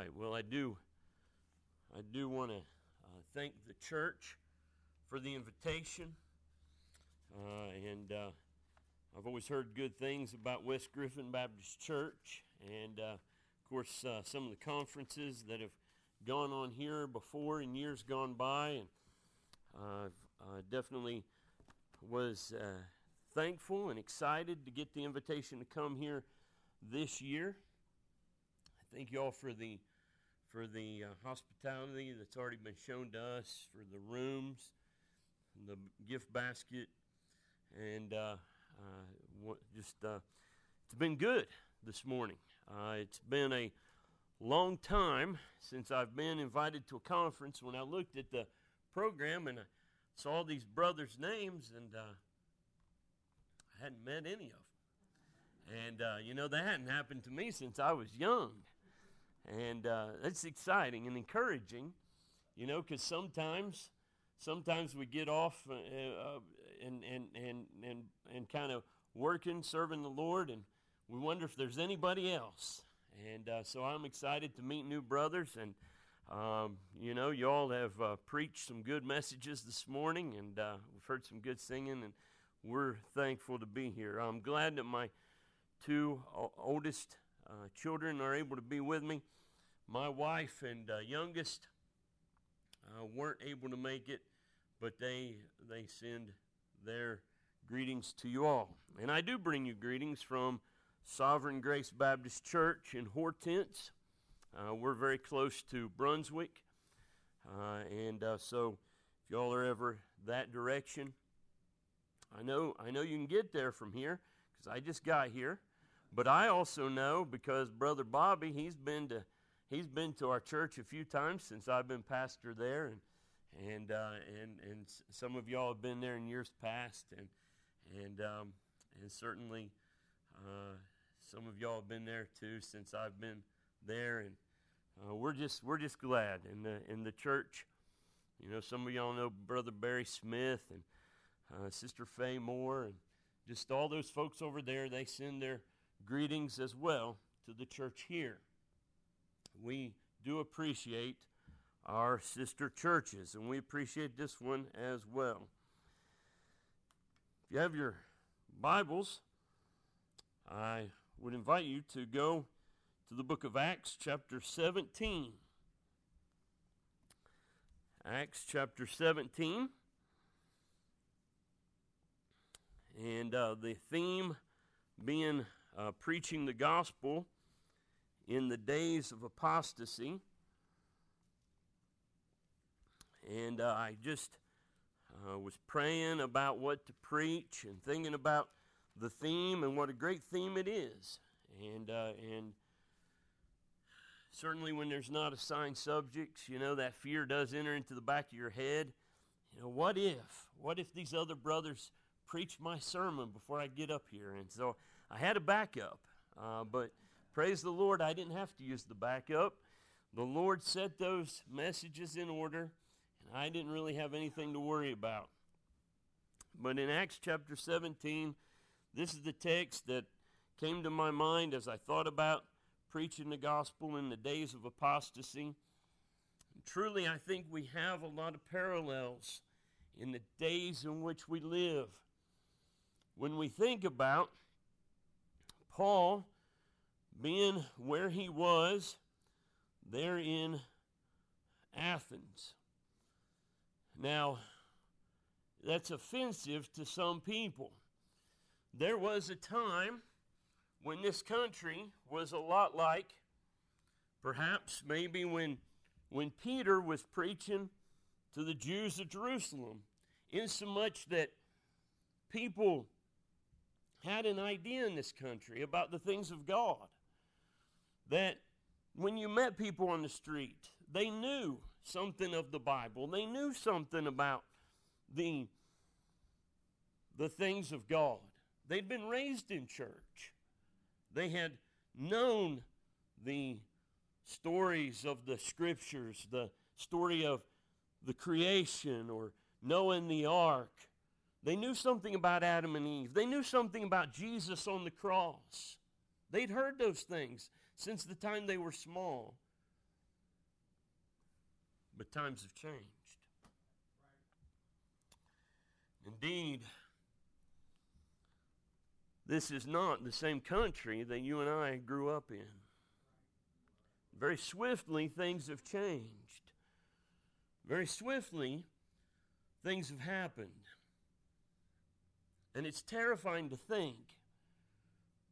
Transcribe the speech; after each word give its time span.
right. 0.00 0.16
Well, 0.16 0.34
I 0.34 0.40
do. 0.40 0.78
I 1.94 2.00
do 2.10 2.26
want 2.26 2.50
to 2.50 2.56
uh, 2.56 3.20
thank 3.34 3.52
the 3.66 3.74
church 3.86 4.38
for 5.10 5.20
the 5.20 5.34
invitation, 5.34 6.14
uh, 7.36 7.68
and 7.74 8.10
uh, 8.10 8.30
I've 9.14 9.26
always 9.26 9.46
heard 9.46 9.74
good 9.76 9.98
things 9.98 10.32
about 10.32 10.64
West 10.64 10.90
Griffin 10.90 11.30
Baptist 11.30 11.80
Church, 11.80 12.44
and 12.64 12.98
uh, 12.98 13.12
of 13.12 13.68
course 13.68 14.02
uh, 14.08 14.22
some 14.24 14.44
of 14.44 14.50
the 14.50 14.64
conferences 14.64 15.44
that 15.48 15.60
have 15.60 15.74
gone 16.26 16.50
on 16.50 16.70
here 16.70 17.06
before 17.06 17.60
in 17.60 17.74
years 17.74 18.02
gone 18.02 18.32
by, 18.32 18.68
and 18.70 18.86
uh, 19.76 20.62
definitely 20.70 21.24
was 22.08 22.54
thankful 23.34 23.90
and 23.90 23.98
excited 23.98 24.64
to 24.64 24.70
get 24.70 24.94
the 24.94 25.04
invitation 25.04 25.58
to 25.58 25.66
come 25.66 25.96
here 25.98 26.24
this 26.90 27.20
year. 27.20 27.56
Thank 28.94 29.12
you 29.12 29.20
all 29.20 29.30
for 29.30 29.52
the 29.52 29.78
for 30.52 30.66
the 30.66 31.04
uh, 31.04 31.28
hospitality 31.28 32.12
that's 32.18 32.36
already 32.36 32.56
been 32.56 32.74
shown 32.86 33.10
to 33.12 33.20
us, 33.20 33.66
for 33.72 33.84
the 33.92 34.00
rooms, 34.06 34.72
the 35.66 35.76
gift 36.08 36.32
basket, 36.32 36.88
and 37.76 38.12
uh, 38.12 38.34
uh, 38.78 39.54
just 39.74 39.96
uh, 40.04 40.18
it's 40.86 40.94
been 40.98 41.16
good 41.16 41.46
this 41.86 42.04
morning. 42.04 42.36
Uh, 42.68 42.94
it's 42.94 43.20
been 43.20 43.52
a 43.52 43.70
long 44.40 44.76
time 44.78 45.38
since 45.60 45.90
I've 45.90 46.16
been 46.16 46.38
invited 46.38 46.88
to 46.88 46.96
a 46.96 47.00
conference. 47.00 47.62
When 47.62 47.76
I 47.76 47.82
looked 47.82 48.16
at 48.18 48.30
the 48.32 48.46
program 48.92 49.46
and 49.46 49.60
I 49.60 49.62
saw 50.16 50.42
these 50.42 50.64
brothers' 50.64 51.16
names, 51.20 51.72
and 51.76 51.90
I 51.96 53.82
hadn't 53.82 54.04
met 54.04 54.26
any 54.26 54.50
of 54.50 54.58
them. 54.58 54.66
And 55.86 56.26
you 56.26 56.34
know 56.34 56.48
that 56.48 56.64
hadn't 56.64 56.88
happened 56.88 57.22
to 57.24 57.30
me 57.30 57.52
since 57.52 57.78
I 57.78 57.92
was 57.92 58.08
young. 58.16 58.50
And 59.46 59.86
uh, 59.86 60.06
it's 60.22 60.44
exciting 60.44 61.06
and 61.06 61.16
encouraging, 61.16 61.92
you 62.56 62.66
know, 62.66 62.82
because 62.82 63.02
sometimes, 63.02 63.90
sometimes 64.38 64.94
we 64.94 65.06
get 65.06 65.28
off 65.28 65.62
uh, 65.68 65.74
uh, 65.74 66.38
and, 66.86 67.02
and, 67.04 67.24
and, 67.34 67.66
and, 67.82 68.02
and 68.34 68.48
kind 68.48 68.70
of 68.70 68.82
working, 69.14 69.62
serving 69.62 70.02
the 70.02 70.08
Lord, 70.08 70.50
and 70.50 70.62
we 71.08 71.18
wonder 71.18 71.44
if 71.44 71.56
there's 71.56 71.78
anybody 71.78 72.32
else. 72.32 72.82
And 73.34 73.48
uh, 73.48 73.64
so 73.64 73.82
I'm 73.82 74.04
excited 74.04 74.54
to 74.56 74.62
meet 74.62 74.86
new 74.86 75.02
brothers. 75.02 75.56
And, 75.60 75.74
um, 76.30 76.76
you 76.98 77.14
know, 77.14 77.30
you 77.30 77.50
all 77.50 77.70
have 77.70 78.00
uh, 78.00 78.16
preached 78.26 78.66
some 78.66 78.82
good 78.82 79.04
messages 79.04 79.62
this 79.62 79.86
morning, 79.88 80.34
and 80.38 80.58
uh, 80.58 80.74
we've 80.92 81.04
heard 81.04 81.26
some 81.26 81.40
good 81.40 81.60
singing, 81.60 82.02
and 82.04 82.12
we're 82.62 82.96
thankful 83.14 83.58
to 83.58 83.66
be 83.66 83.90
here. 83.90 84.18
I'm 84.18 84.40
glad 84.40 84.76
that 84.76 84.84
my 84.84 85.10
two 85.84 86.22
oldest 86.58 87.16
uh, 87.50 87.66
children 87.74 88.20
are 88.20 88.34
able 88.34 88.54
to 88.54 88.62
be 88.62 88.80
with 88.80 89.02
me. 89.02 89.22
My 89.88 90.08
wife 90.08 90.62
and 90.62 90.88
uh, 90.88 90.98
youngest 90.98 91.66
uh, 92.86 93.04
weren't 93.04 93.40
able 93.44 93.68
to 93.70 93.76
make 93.76 94.08
it, 94.08 94.20
but 94.80 95.00
they 95.00 95.36
they 95.68 95.86
send 95.86 96.28
their 96.86 97.20
greetings 97.68 98.12
to 98.18 98.28
you 98.28 98.46
all. 98.46 98.76
And 99.02 99.10
I 99.10 99.20
do 99.20 99.36
bring 99.36 99.66
you 99.66 99.74
greetings 99.74 100.22
from 100.22 100.60
Sovereign 101.04 101.60
Grace 101.60 101.90
Baptist 101.90 102.44
Church 102.44 102.94
in 102.94 103.06
Hortense. 103.06 103.90
Uh, 104.56 104.74
we're 104.74 104.94
very 104.94 105.18
close 105.18 105.62
to 105.70 105.88
Brunswick, 105.88 106.62
uh, 107.46 107.80
and 107.90 108.22
so 108.38 108.78
if 109.24 109.30
y'all 109.30 109.52
are 109.52 109.64
ever 109.64 109.98
that 110.26 110.52
direction, 110.52 111.14
I 112.38 112.42
know 112.44 112.74
I 112.78 112.92
know 112.92 113.02
you 113.02 113.16
can 113.16 113.26
get 113.26 113.52
there 113.52 113.72
from 113.72 113.92
here 113.92 114.20
because 114.56 114.72
I 114.72 114.78
just 114.78 115.04
got 115.04 115.30
here. 115.30 115.60
But 116.12 116.26
I 116.26 116.48
also 116.48 116.88
know 116.88 117.24
because 117.24 117.70
Brother 117.70 118.04
Bobby, 118.04 118.52
he's 118.52 118.76
been 118.76 119.08
to 119.08 119.24
he's 119.70 119.88
been 119.88 120.12
to 120.14 120.28
our 120.30 120.40
church 120.40 120.78
a 120.78 120.84
few 120.84 121.04
times 121.04 121.44
since 121.44 121.68
I've 121.68 121.86
been 121.86 122.02
pastor 122.02 122.54
there, 122.56 122.86
and 122.86 123.00
and 123.72 123.92
uh, 123.92 124.10
and 124.42 124.58
and 124.68 124.86
some 125.10 125.36
of 125.36 125.48
y'all 125.48 125.72
have 125.72 125.82
been 125.82 126.00
there 126.00 126.16
in 126.16 126.26
years 126.26 126.50
past, 126.60 127.06
and 127.16 127.28
and 128.04 128.20
um, 128.20 128.52
and 129.00 129.10
certainly 129.10 129.70
uh, 130.34 130.76
some 131.30 131.46
of 131.46 131.60
y'all 131.60 131.76
have 131.76 131.88
been 131.88 132.04
there 132.04 132.26
too 132.38 132.60
since 132.60 132.92
I've 132.92 133.20
been 133.20 133.42
there, 133.86 134.18
and 134.18 134.32
uh, 135.08 135.14
we're 135.14 135.32
just 135.32 135.62
we're 135.62 135.78
just 135.78 136.00
glad 136.00 136.40
in 136.50 136.62
the 136.62 136.80
in 136.88 137.04
the 137.04 137.12
church. 137.12 137.66
You 138.42 138.50
know, 138.50 138.60
some 138.60 138.86
of 138.86 138.92
y'all 138.92 139.12
know 139.12 139.30
Brother 139.30 139.70
Barry 139.70 140.04
Smith 140.04 140.62
and 140.70 140.82
uh, 141.52 141.70
Sister 141.70 142.04
Faye 142.04 142.38
Moore, 142.38 142.84
and 142.84 142.94
just 143.46 143.70
all 143.70 143.88
those 143.88 144.10
folks 144.10 144.42
over 144.42 144.60
there. 144.60 144.88
They 144.88 145.04
send 145.04 145.42
their 145.42 145.60
greetings 146.04 146.58
as 146.58 146.74
well 146.74 147.18
to 147.46 147.52
the 147.52 147.66
church 147.66 148.06
here. 148.08 148.38
We 149.62 149.92
do 150.24 150.38
appreciate 150.38 151.18
our 151.86 152.20
sister 152.20 152.68
churches, 152.68 153.34
and 153.34 153.48
we 153.48 153.58
appreciate 153.58 154.16
this 154.16 154.40
one 154.40 154.66
as 154.74 155.00
well. 155.12 155.48
If 157.48 157.54
you 157.54 157.58
have 157.60 157.74
your 157.74 157.96
Bibles, 158.60 159.20
I 160.48 160.86
would 161.18 161.34
invite 161.34 161.64
you 161.64 161.82
to 161.92 162.06
go 162.06 162.44
to 163.08 163.14
the 163.14 163.22
book 163.22 163.44
of 163.44 163.56
Acts, 163.56 163.96
chapter 163.98 164.40
17. 164.40 165.32
Acts 168.04 168.44
chapter 168.48 168.86
17. 168.86 169.68
And 173.02 173.34
uh, 173.34 173.54
the 173.60 173.76
theme 173.90 174.36
being 175.02 175.46
uh, 175.78 175.92
preaching 175.98 176.46
the 176.46 176.52
gospel 176.52 177.26
in 178.26 178.48
the 178.48 178.56
days 178.56 179.12
of 179.12 179.22
apostasy. 179.22 180.18
And 183.28 183.60
uh, 183.60 183.74
I 183.76 183.96
just 184.02 184.30
uh, 185.28 185.38
was 185.38 185.58
praying 185.66 186.20
about 186.20 186.58
what 186.58 186.86
to 186.86 186.92
preach 187.02 187.64
and 187.64 187.82
thinking 187.84 188.14
about 188.14 188.48
the 188.98 189.10
theme 189.10 189.64
and 189.64 189.76
what 189.76 189.88
a 189.88 189.92
great 189.92 190.22
theme 190.32 190.56
it 190.56 190.68
is. 190.68 191.20
And, 191.62 191.90
uh, 191.90 192.12
and 192.34 192.52
certainly 194.32 194.72
when 194.72 194.88
there's 194.88 195.10
not 195.10 195.32
assigned 195.32 195.76
subjects, 195.76 196.48
you 196.48 196.58
know, 196.58 196.74
that 196.76 196.94
fear 196.94 197.24
does 197.26 197.52
enter 197.52 197.74
into 197.74 197.94
the 197.94 198.00
back 198.00 198.26
of 198.32 198.38
your 198.38 198.50
head. 198.50 198.92
You 199.54 199.62
know, 199.62 199.68
what 199.68 199.98
if? 199.98 200.46
What 200.60 200.78
if 200.78 200.92
these 200.92 201.12
other 201.12 201.34
brothers 201.34 201.90
preach 202.28 202.58
my 202.60 202.78
sermon 202.78 203.30
before 203.32 203.60
I 203.60 203.66
get 203.66 203.90
up 203.90 204.04
here? 204.10 204.32
And 204.38 204.50
so 204.50 204.76
I 205.10 205.18
had 205.18 205.36
a 205.36 205.40
backup, 205.40 205.98
uh, 206.40 206.64
but 206.64 206.92
praise 207.32 207.62
the 207.62 207.70
Lord, 207.70 208.00
I 208.00 208.12
didn't 208.12 208.36
have 208.36 208.54
to 208.56 208.62
use 208.62 208.84
the 208.84 208.94
backup. 208.94 209.54
The 210.14 210.22
Lord 210.22 210.62
set 210.62 210.98
those 210.98 211.42
messages 211.52 212.16
in 212.16 212.30
order, 212.30 212.70
and 213.26 213.36
I 213.36 213.48
didn't 213.48 213.72
really 213.72 213.94
have 213.94 214.14
anything 214.14 214.52
to 214.52 214.60
worry 214.60 214.92
about. 214.92 215.28
But 216.60 216.78
in 216.78 216.90
Acts 216.90 217.18
chapter 217.20 217.56
17, 217.56 218.34
this 218.94 219.14
is 219.14 219.22
the 219.22 219.32
text 219.32 219.86
that 219.86 220.04
came 220.60 220.82
to 220.82 220.90
my 220.90 221.10
mind 221.10 221.54
as 221.54 221.66
I 221.66 221.76
thought 221.76 222.06
about 222.06 222.44
preaching 222.90 223.30
the 223.30 223.36
gospel 223.36 223.96
in 223.96 224.10
the 224.10 224.16
days 224.16 224.52
of 224.52 224.64
apostasy. 224.64 225.54
And 226.54 226.66
truly, 226.66 227.06
I 227.06 227.16
think 227.26 227.46
we 227.50 227.70
have 227.74 228.02
a 228.02 228.06
lot 228.06 228.34
of 228.34 228.44
parallels 228.50 229.40
in 229.98 230.12
the 230.12 230.20
days 230.38 230.84
in 230.84 231.02
which 231.02 231.28
we 231.28 231.40
live. 231.40 231.88
When 233.16 233.36
we 233.36 233.48
think 233.48 233.84
about 233.84 234.30
Paul, 235.80 236.26
being 237.22 237.64
where 237.78 238.10
he 238.10 238.28
was 238.28 238.98
there 239.90 240.18
in 240.18 240.60
Athens. 241.74 242.52
Now, 243.98 244.40
that's 245.66 245.90
offensive 245.90 246.70
to 246.74 246.84
some 246.84 247.22
people. 247.22 247.72
There 248.74 248.98
was 248.98 249.30
a 249.30 249.34
time 249.34 250.02
when 250.82 251.00
this 251.00 251.22
country 251.22 251.86
was 252.10 252.32
a 252.32 252.38
lot 252.38 252.76
like 252.76 253.14
perhaps 254.22 254.82
maybe 254.86 255.24
when 255.24 255.56
when 256.10 256.30
Peter 256.30 256.78
was 256.78 257.04
preaching 257.04 257.70
to 258.34 258.44
the 258.44 258.52
Jews 258.52 259.00
of 259.00 259.08
Jerusalem, 259.08 259.78
insomuch 260.30 261.06
that 261.08 261.30
people 262.28 262.86
had 264.04 264.26
an 264.26 264.38
idea 264.38 264.86
in 264.86 264.94
this 264.94 265.12
country 265.12 265.62
about 265.62 265.90
the 265.90 265.98
things 265.98 266.30
of 266.30 266.46
God. 266.46 266.88
That 268.08 268.38
when 268.96 269.16
you 269.16 269.28
met 269.28 269.56
people 269.56 269.88
on 269.88 270.02
the 270.02 270.08
street, 270.08 270.70
they 270.92 271.10
knew 271.10 271.58
something 271.82 272.34
of 272.34 272.50
the 272.50 272.58
Bible. 272.58 273.06
They 273.06 273.26
knew 273.26 273.52
something 273.52 274.06
about 274.06 274.42
the, 275.14 275.46
the 277.16 277.28
things 277.28 277.72
of 277.72 277.88
God. 277.88 278.18
They'd 278.68 278.88
been 278.88 279.08
raised 279.08 279.50
in 279.50 279.66
church. 279.66 280.32
They 281.12 281.28
had 281.28 281.52
known 281.98 282.62
the 283.22 283.58
stories 284.24 285.04
of 285.04 285.26
the 285.26 285.38
scriptures, 285.38 286.26
the 286.30 286.50
story 286.76 287.26
of 287.26 287.42
the 288.04 288.14
creation 288.14 289.10
or 289.10 289.32
knowing 289.62 290.08
the 290.08 290.26
ark, 290.26 290.72
they 291.42 291.56
knew 291.56 291.74
something 291.74 292.14
about 292.14 292.42
Adam 292.42 292.76
and 292.76 292.86
Eve. 292.86 293.14
They 293.14 293.26
knew 293.26 293.42
something 293.42 293.82
about 293.82 294.12
Jesus 294.12 294.66
on 294.66 294.84
the 294.84 294.90
cross. 294.90 295.76
They'd 296.30 296.50
heard 296.50 296.78
those 296.78 297.00
things 297.00 297.50
since 297.76 298.04
the 298.04 298.14
time 298.14 298.46
they 298.46 298.58
were 298.58 298.72
small. 298.72 299.34
but 302.00 302.10
times 302.10 302.40
have 302.40 302.54
changed. 302.54 303.18
Indeed, 306.06 306.62
this 309.26 309.50
is 309.50 309.66
not 309.66 310.02
the 310.02 310.10
same 310.10 310.40
country 310.40 311.02
that 311.02 311.20
you 311.20 311.42
and 311.42 311.50
I 311.50 311.76
grew 311.76 312.08
up 312.08 312.30
in. 312.30 312.46
Very 314.18 314.38
swiftly, 314.38 315.08
things 315.08 315.48
have 315.48 315.62
changed. 315.62 316.52
Very 317.68 317.86
swiftly, 317.86 318.64
things 319.62 319.90
have 319.90 320.00
happened. 320.00 320.69
And 322.54 322.66
it's 322.66 322.82
terrifying 322.82 323.50
to 323.50 323.56
think 323.56 323.96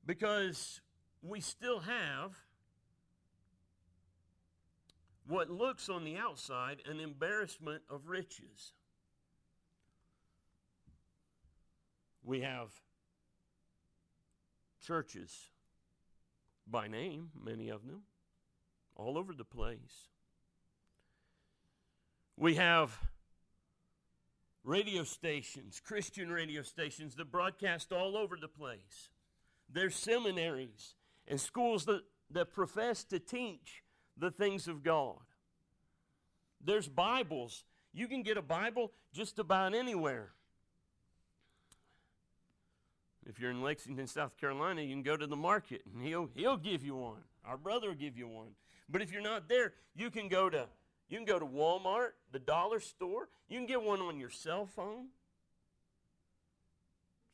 because 0.07 0.81
we 1.23 1.41
still 1.41 1.81
have 1.81 2.37
what 5.27 5.51
looks 5.51 5.89
on 5.89 6.05
the 6.05 6.17
outside 6.17 6.81
an 6.89 7.01
embarrassment 7.01 7.83
of 7.91 8.09
riches. 8.09 8.73
We 12.23 12.41
have 12.41 12.71
churches 14.81 15.51
by 16.67 16.89
name, 16.89 17.31
many 17.39 17.69
of 17.69 17.87
them, 17.87 18.03
all 18.97 19.19
over 19.19 19.33
the 19.35 19.45
place. 19.45 20.09
We 22.37 22.55
have 22.55 22.99
radio 24.69 25.03
stations, 25.03 25.81
Christian 25.83 26.31
radio 26.31 26.61
stations 26.61 27.15
that 27.15 27.33
broadcast 27.33 27.91
all 27.91 28.19
over 28.19 28.37
the 28.37 28.49
place. 28.49 29.09
There's 29.73 29.97
seminaries 29.97 30.95
and 31.27 31.41
schools 31.41 31.87
that, 31.87 32.03
that 32.31 32.53
profess 32.53 33.03
to 33.05 33.19
teach 33.19 33.83
the 34.19 34.31
things 34.31 34.69
of 34.69 34.83
God. 34.83 35.17
There's 36.63 36.87
Bibles. 36.87 37.65
You 37.95 38.09
can 38.09 38.23
get 38.23 38.37
a 38.37 38.43
Bible 38.43 38.93
just 39.11 39.39
about 39.39 39.75
anywhere. 39.75 40.33
If 43.27 43.41
you're 43.41 43.51
in 43.51 43.63
Lexington, 43.63 44.07
South 44.07 44.37
Carolina, 44.37 44.83
you 44.83 44.95
can 44.95 45.03
go 45.03 45.17
to 45.17 45.27
the 45.27 45.37
market 45.37 45.81
and 45.91 46.03
he'll, 46.03 46.29
he'll 46.35 46.59
give 46.59 46.85
you 46.85 46.95
one. 46.95 47.23
Our 47.43 47.57
brother 47.57 47.89
will 47.89 47.95
give 47.95 48.19
you 48.19 48.29
one. 48.29 48.51
But 48.87 49.01
if 49.01 49.13
you're 49.13 49.23
not 49.23 49.49
there, 49.49 49.73
you 49.95 50.11
can 50.11 50.29
go 50.29 50.51
to 50.51 50.67
you 51.09 51.17
can 51.17 51.25
go 51.25 51.39
to 51.39 51.47
Walmart, 51.47 52.11
the 52.33 52.39
dollar 52.39 52.81
store. 52.81 53.29
You 53.49 53.59
can 53.59 53.67
get 53.67 53.83
one 53.83 54.01
on 54.01 54.21
your 54.21 54.31
cell 54.31 54.67
phone 54.67 55.09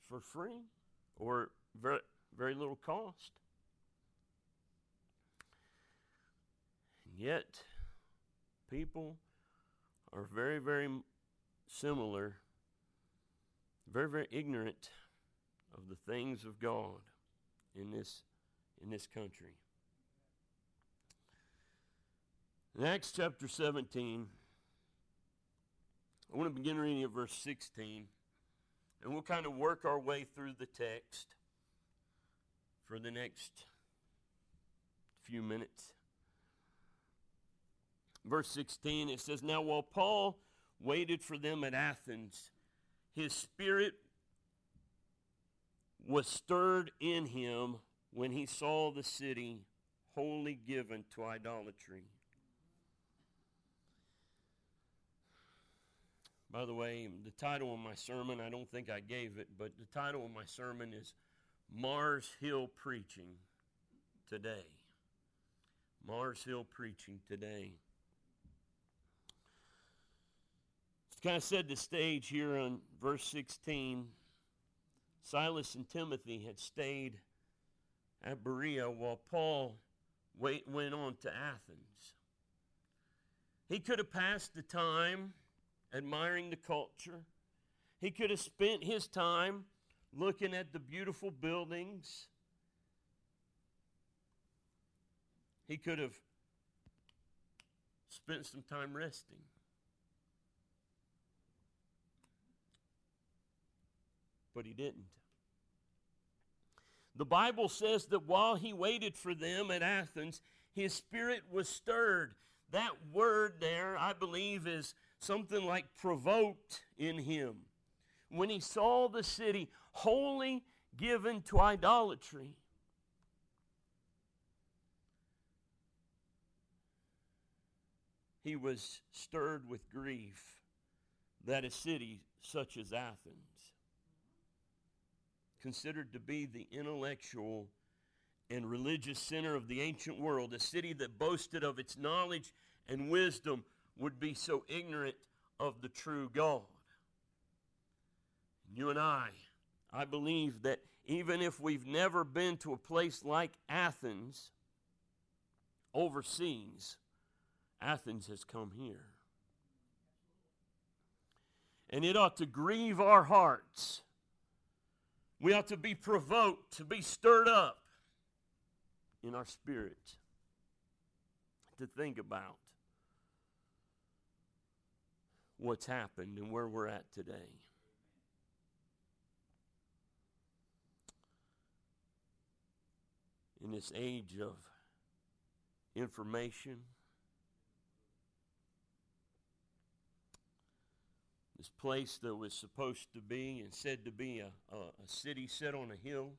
for 0.08 0.20
free 0.20 0.68
or 1.16 1.50
very, 1.80 1.98
very 2.36 2.54
little 2.54 2.78
cost. 2.84 3.32
And 7.04 7.18
yet, 7.18 7.46
people 8.70 9.16
are 10.12 10.28
very, 10.32 10.58
very 10.58 10.88
similar, 11.66 12.36
very, 13.92 14.08
very 14.08 14.28
ignorant 14.30 14.90
of 15.76 15.88
the 15.88 16.12
things 16.12 16.44
of 16.44 16.60
God 16.60 17.00
in 17.74 17.90
this, 17.90 18.22
in 18.80 18.90
this 18.90 19.08
country. 19.08 19.56
In 22.76 22.84
Acts 22.84 23.12
chapter 23.12 23.46
17, 23.46 24.26
I 26.32 26.36
want 26.36 26.52
to 26.52 26.60
begin 26.60 26.76
reading 26.76 27.04
at 27.04 27.10
verse 27.10 27.32
16, 27.32 28.06
and 29.00 29.12
we'll 29.12 29.22
kind 29.22 29.46
of 29.46 29.56
work 29.56 29.84
our 29.84 29.98
way 29.98 30.26
through 30.34 30.54
the 30.58 30.66
text 30.66 31.28
for 32.84 32.98
the 32.98 33.12
next 33.12 33.66
few 35.22 35.40
minutes. 35.40 35.92
Verse 38.24 38.50
16, 38.50 39.08
it 39.08 39.20
says, 39.20 39.40
Now 39.40 39.62
while 39.62 39.84
Paul 39.84 40.40
waited 40.80 41.22
for 41.22 41.38
them 41.38 41.62
at 41.62 41.74
Athens, 41.74 42.50
his 43.14 43.32
spirit 43.32 43.92
was 46.04 46.26
stirred 46.26 46.90
in 46.98 47.26
him 47.26 47.76
when 48.12 48.32
he 48.32 48.46
saw 48.46 48.90
the 48.90 49.04
city 49.04 49.60
wholly 50.16 50.58
given 50.66 51.04
to 51.14 51.24
idolatry. 51.24 52.08
By 56.54 56.66
the 56.66 56.74
way, 56.74 57.08
the 57.24 57.32
title 57.32 57.74
of 57.74 57.80
my 57.80 57.96
sermon, 57.96 58.40
I 58.40 58.48
don't 58.48 58.70
think 58.70 58.88
I 58.88 59.00
gave 59.00 59.38
it, 59.38 59.48
but 59.58 59.72
the 59.76 59.86
title 59.92 60.24
of 60.24 60.30
my 60.30 60.44
sermon 60.46 60.92
is 60.92 61.12
Mars 61.76 62.30
Hill 62.40 62.70
Preaching 62.76 63.30
Today. 64.28 64.64
Mars 66.06 66.44
Hill 66.46 66.64
Preaching 66.72 67.18
Today. 67.26 67.72
It's 71.10 71.20
kind 71.24 71.36
of 71.36 71.42
set 71.42 71.68
the 71.68 71.74
stage 71.74 72.28
here 72.28 72.56
on 72.56 72.78
verse 73.02 73.24
16. 73.24 74.06
Silas 75.24 75.74
and 75.74 75.88
Timothy 75.88 76.44
had 76.46 76.60
stayed 76.60 77.18
at 78.22 78.44
Berea 78.44 78.88
while 78.88 79.18
Paul 79.28 79.74
went 80.38 80.94
on 80.94 81.16
to 81.22 81.34
Athens. 81.34 82.14
He 83.68 83.80
could 83.80 83.98
have 83.98 84.12
passed 84.12 84.54
the 84.54 84.62
time 84.62 85.32
admiring 85.94 86.50
the 86.50 86.56
culture. 86.56 87.20
He 88.00 88.10
could 88.10 88.30
have 88.30 88.40
spent 88.40 88.84
his 88.84 89.06
time 89.06 89.64
looking 90.12 90.54
at 90.54 90.72
the 90.72 90.78
beautiful 90.78 91.30
buildings. 91.30 92.26
He 95.68 95.76
could 95.76 95.98
have 95.98 96.14
spent 98.08 98.46
some 98.46 98.62
time 98.62 98.96
resting. 98.96 99.38
But 104.54 104.66
he 104.66 104.72
didn't. 104.72 105.06
The 107.16 107.24
Bible 107.24 107.68
says 107.68 108.06
that 108.06 108.26
while 108.26 108.56
he 108.56 108.72
waited 108.72 109.16
for 109.16 109.34
them 109.34 109.70
at 109.70 109.82
Athens, 109.82 110.40
his 110.72 110.92
spirit 110.92 111.42
was 111.50 111.68
stirred. 111.68 112.34
That 112.72 112.90
word 113.12 113.54
there, 113.60 113.96
I 113.96 114.12
believe, 114.12 114.66
is 114.66 114.94
something 115.24 115.64
like 115.64 115.86
provoked 115.96 116.82
in 116.98 117.18
him 117.18 117.54
when 118.30 118.50
he 118.50 118.60
saw 118.60 119.08
the 119.08 119.22
city 119.22 119.70
wholly 119.92 120.62
given 120.96 121.40
to 121.42 121.60
idolatry. 121.60 122.56
He 128.42 128.56
was 128.56 129.00
stirred 129.10 129.68
with 129.68 129.88
grief 129.88 130.58
that 131.46 131.64
a 131.64 131.70
city 131.70 132.20
such 132.42 132.76
as 132.76 132.92
Athens, 132.92 133.72
considered 135.62 136.12
to 136.12 136.20
be 136.20 136.44
the 136.44 136.66
intellectual 136.70 137.68
and 138.50 138.70
religious 138.70 139.18
center 139.18 139.54
of 139.54 139.66
the 139.66 139.80
ancient 139.80 140.20
world, 140.20 140.52
a 140.52 140.60
city 140.60 140.92
that 140.92 141.18
boasted 141.18 141.64
of 141.64 141.78
its 141.78 141.96
knowledge 141.96 142.52
and 142.86 143.10
wisdom, 143.10 143.64
would 143.98 144.18
be 144.18 144.34
so 144.34 144.64
ignorant 144.68 145.16
of 145.60 145.80
the 145.80 145.88
true 145.88 146.30
God. 146.32 146.62
You 148.74 148.90
and 148.90 148.98
I, 148.98 149.28
I 149.92 150.04
believe 150.04 150.62
that 150.62 150.80
even 151.06 151.40
if 151.40 151.60
we've 151.60 151.86
never 151.86 152.24
been 152.24 152.56
to 152.58 152.72
a 152.72 152.76
place 152.76 153.24
like 153.24 153.52
Athens 153.68 154.50
overseas, 155.92 156.96
Athens 157.80 158.26
has 158.28 158.42
come 158.42 158.72
here. 158.76 159.06
And 161.90 162.04
it 162.04 162.16
ought 162.16 162.36
to 162.38 162.46
grieve 162.46 163.00
our 163.00 163.24
hearts. 163.24 164.02
We 165.40 165.52
ought 165.52 165.68
to 165.68 165.76
be 165.76 165.94
provoked, 165.94 166.78
to 166.78 166.84
be 166.84 167.02
stirred 167.02 167.46
up 167.46 167.78
in 169.22 169.34
our 169.34 169.46
spirit, 169.46 170.16
to 171.78 171.86
think 171.86 172.18
about 172.18 172.56
what's 175.64 175.86
happened 175.86 176.36
and 176.36 176.50
where 176.50 176.68
we're 176.68 176.86
at 176.86 177.10
today. 177.14 177.48
In 183.62 183.70
this 183.70 183.90
age 183.94 184.38
of 184.42 184.56
information, 185.96 186.80
this 191.56 191.70
place 191.70 192.18
that 192.22 192.36
was 192.36 192.52
supposed 192.52 193.14
to 193.14 193.22
be 193.22 193.60
and 193.64 193.72
said 193.72 194.04
to 194.04 194.10
be 194.10 194.40
a, 194.40 194.50
a, 194.70 194.76
a 194.76 195.06
city 195.06 195.48
set 195.48 195.74
on 195.74 195.90
a 195.90 196.06
hill, 196.06 196.32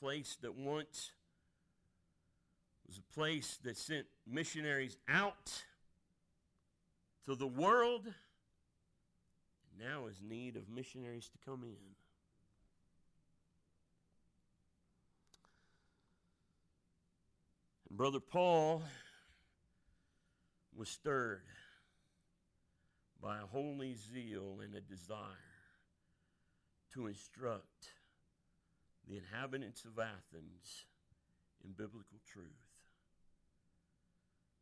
place 0.00 0.36
that 0.42 0.56
once 0.56 1.12
was 2.90 2.98
a 2.98 3.14
place 3.14 3.60
that 3.62 3.76
sent 3.76 4.04
missionaries 4.26 4.96
out 5.08 5.62
to 7.24 7.36
the 7.36 7.46
world 7.46 8.04
and 8.04 8.14
now 9.78 10.06
is 10.08 10.20
need 10.20 10.56
of 10.56 10.68
missionaries 10.68 11.28
to 11.28 11.38
come 11.48 11.62
in. 11.62 11.76
And 17.88 17.96
Brother 17.96 18.18
Paul 18.18 18.82
was 20.74 20.88
stirred 20.88 21.42
by 23.22 23.36
a 23.36 23.46
holy 23.46 23.94
zeal 23.94 24.58
and 24.64 24.74
a 24.74 24.80
desire 24.80 25.16
to 26.94 27.06
instruct 27.06 27.92
the 29.06 29.16
inhabitants 29.16 29.84
of 29.84 29.96
Athens 29.96 30.86
in 31.64 31.70
biblical 31.70 32.18
truth. 32.26 32.69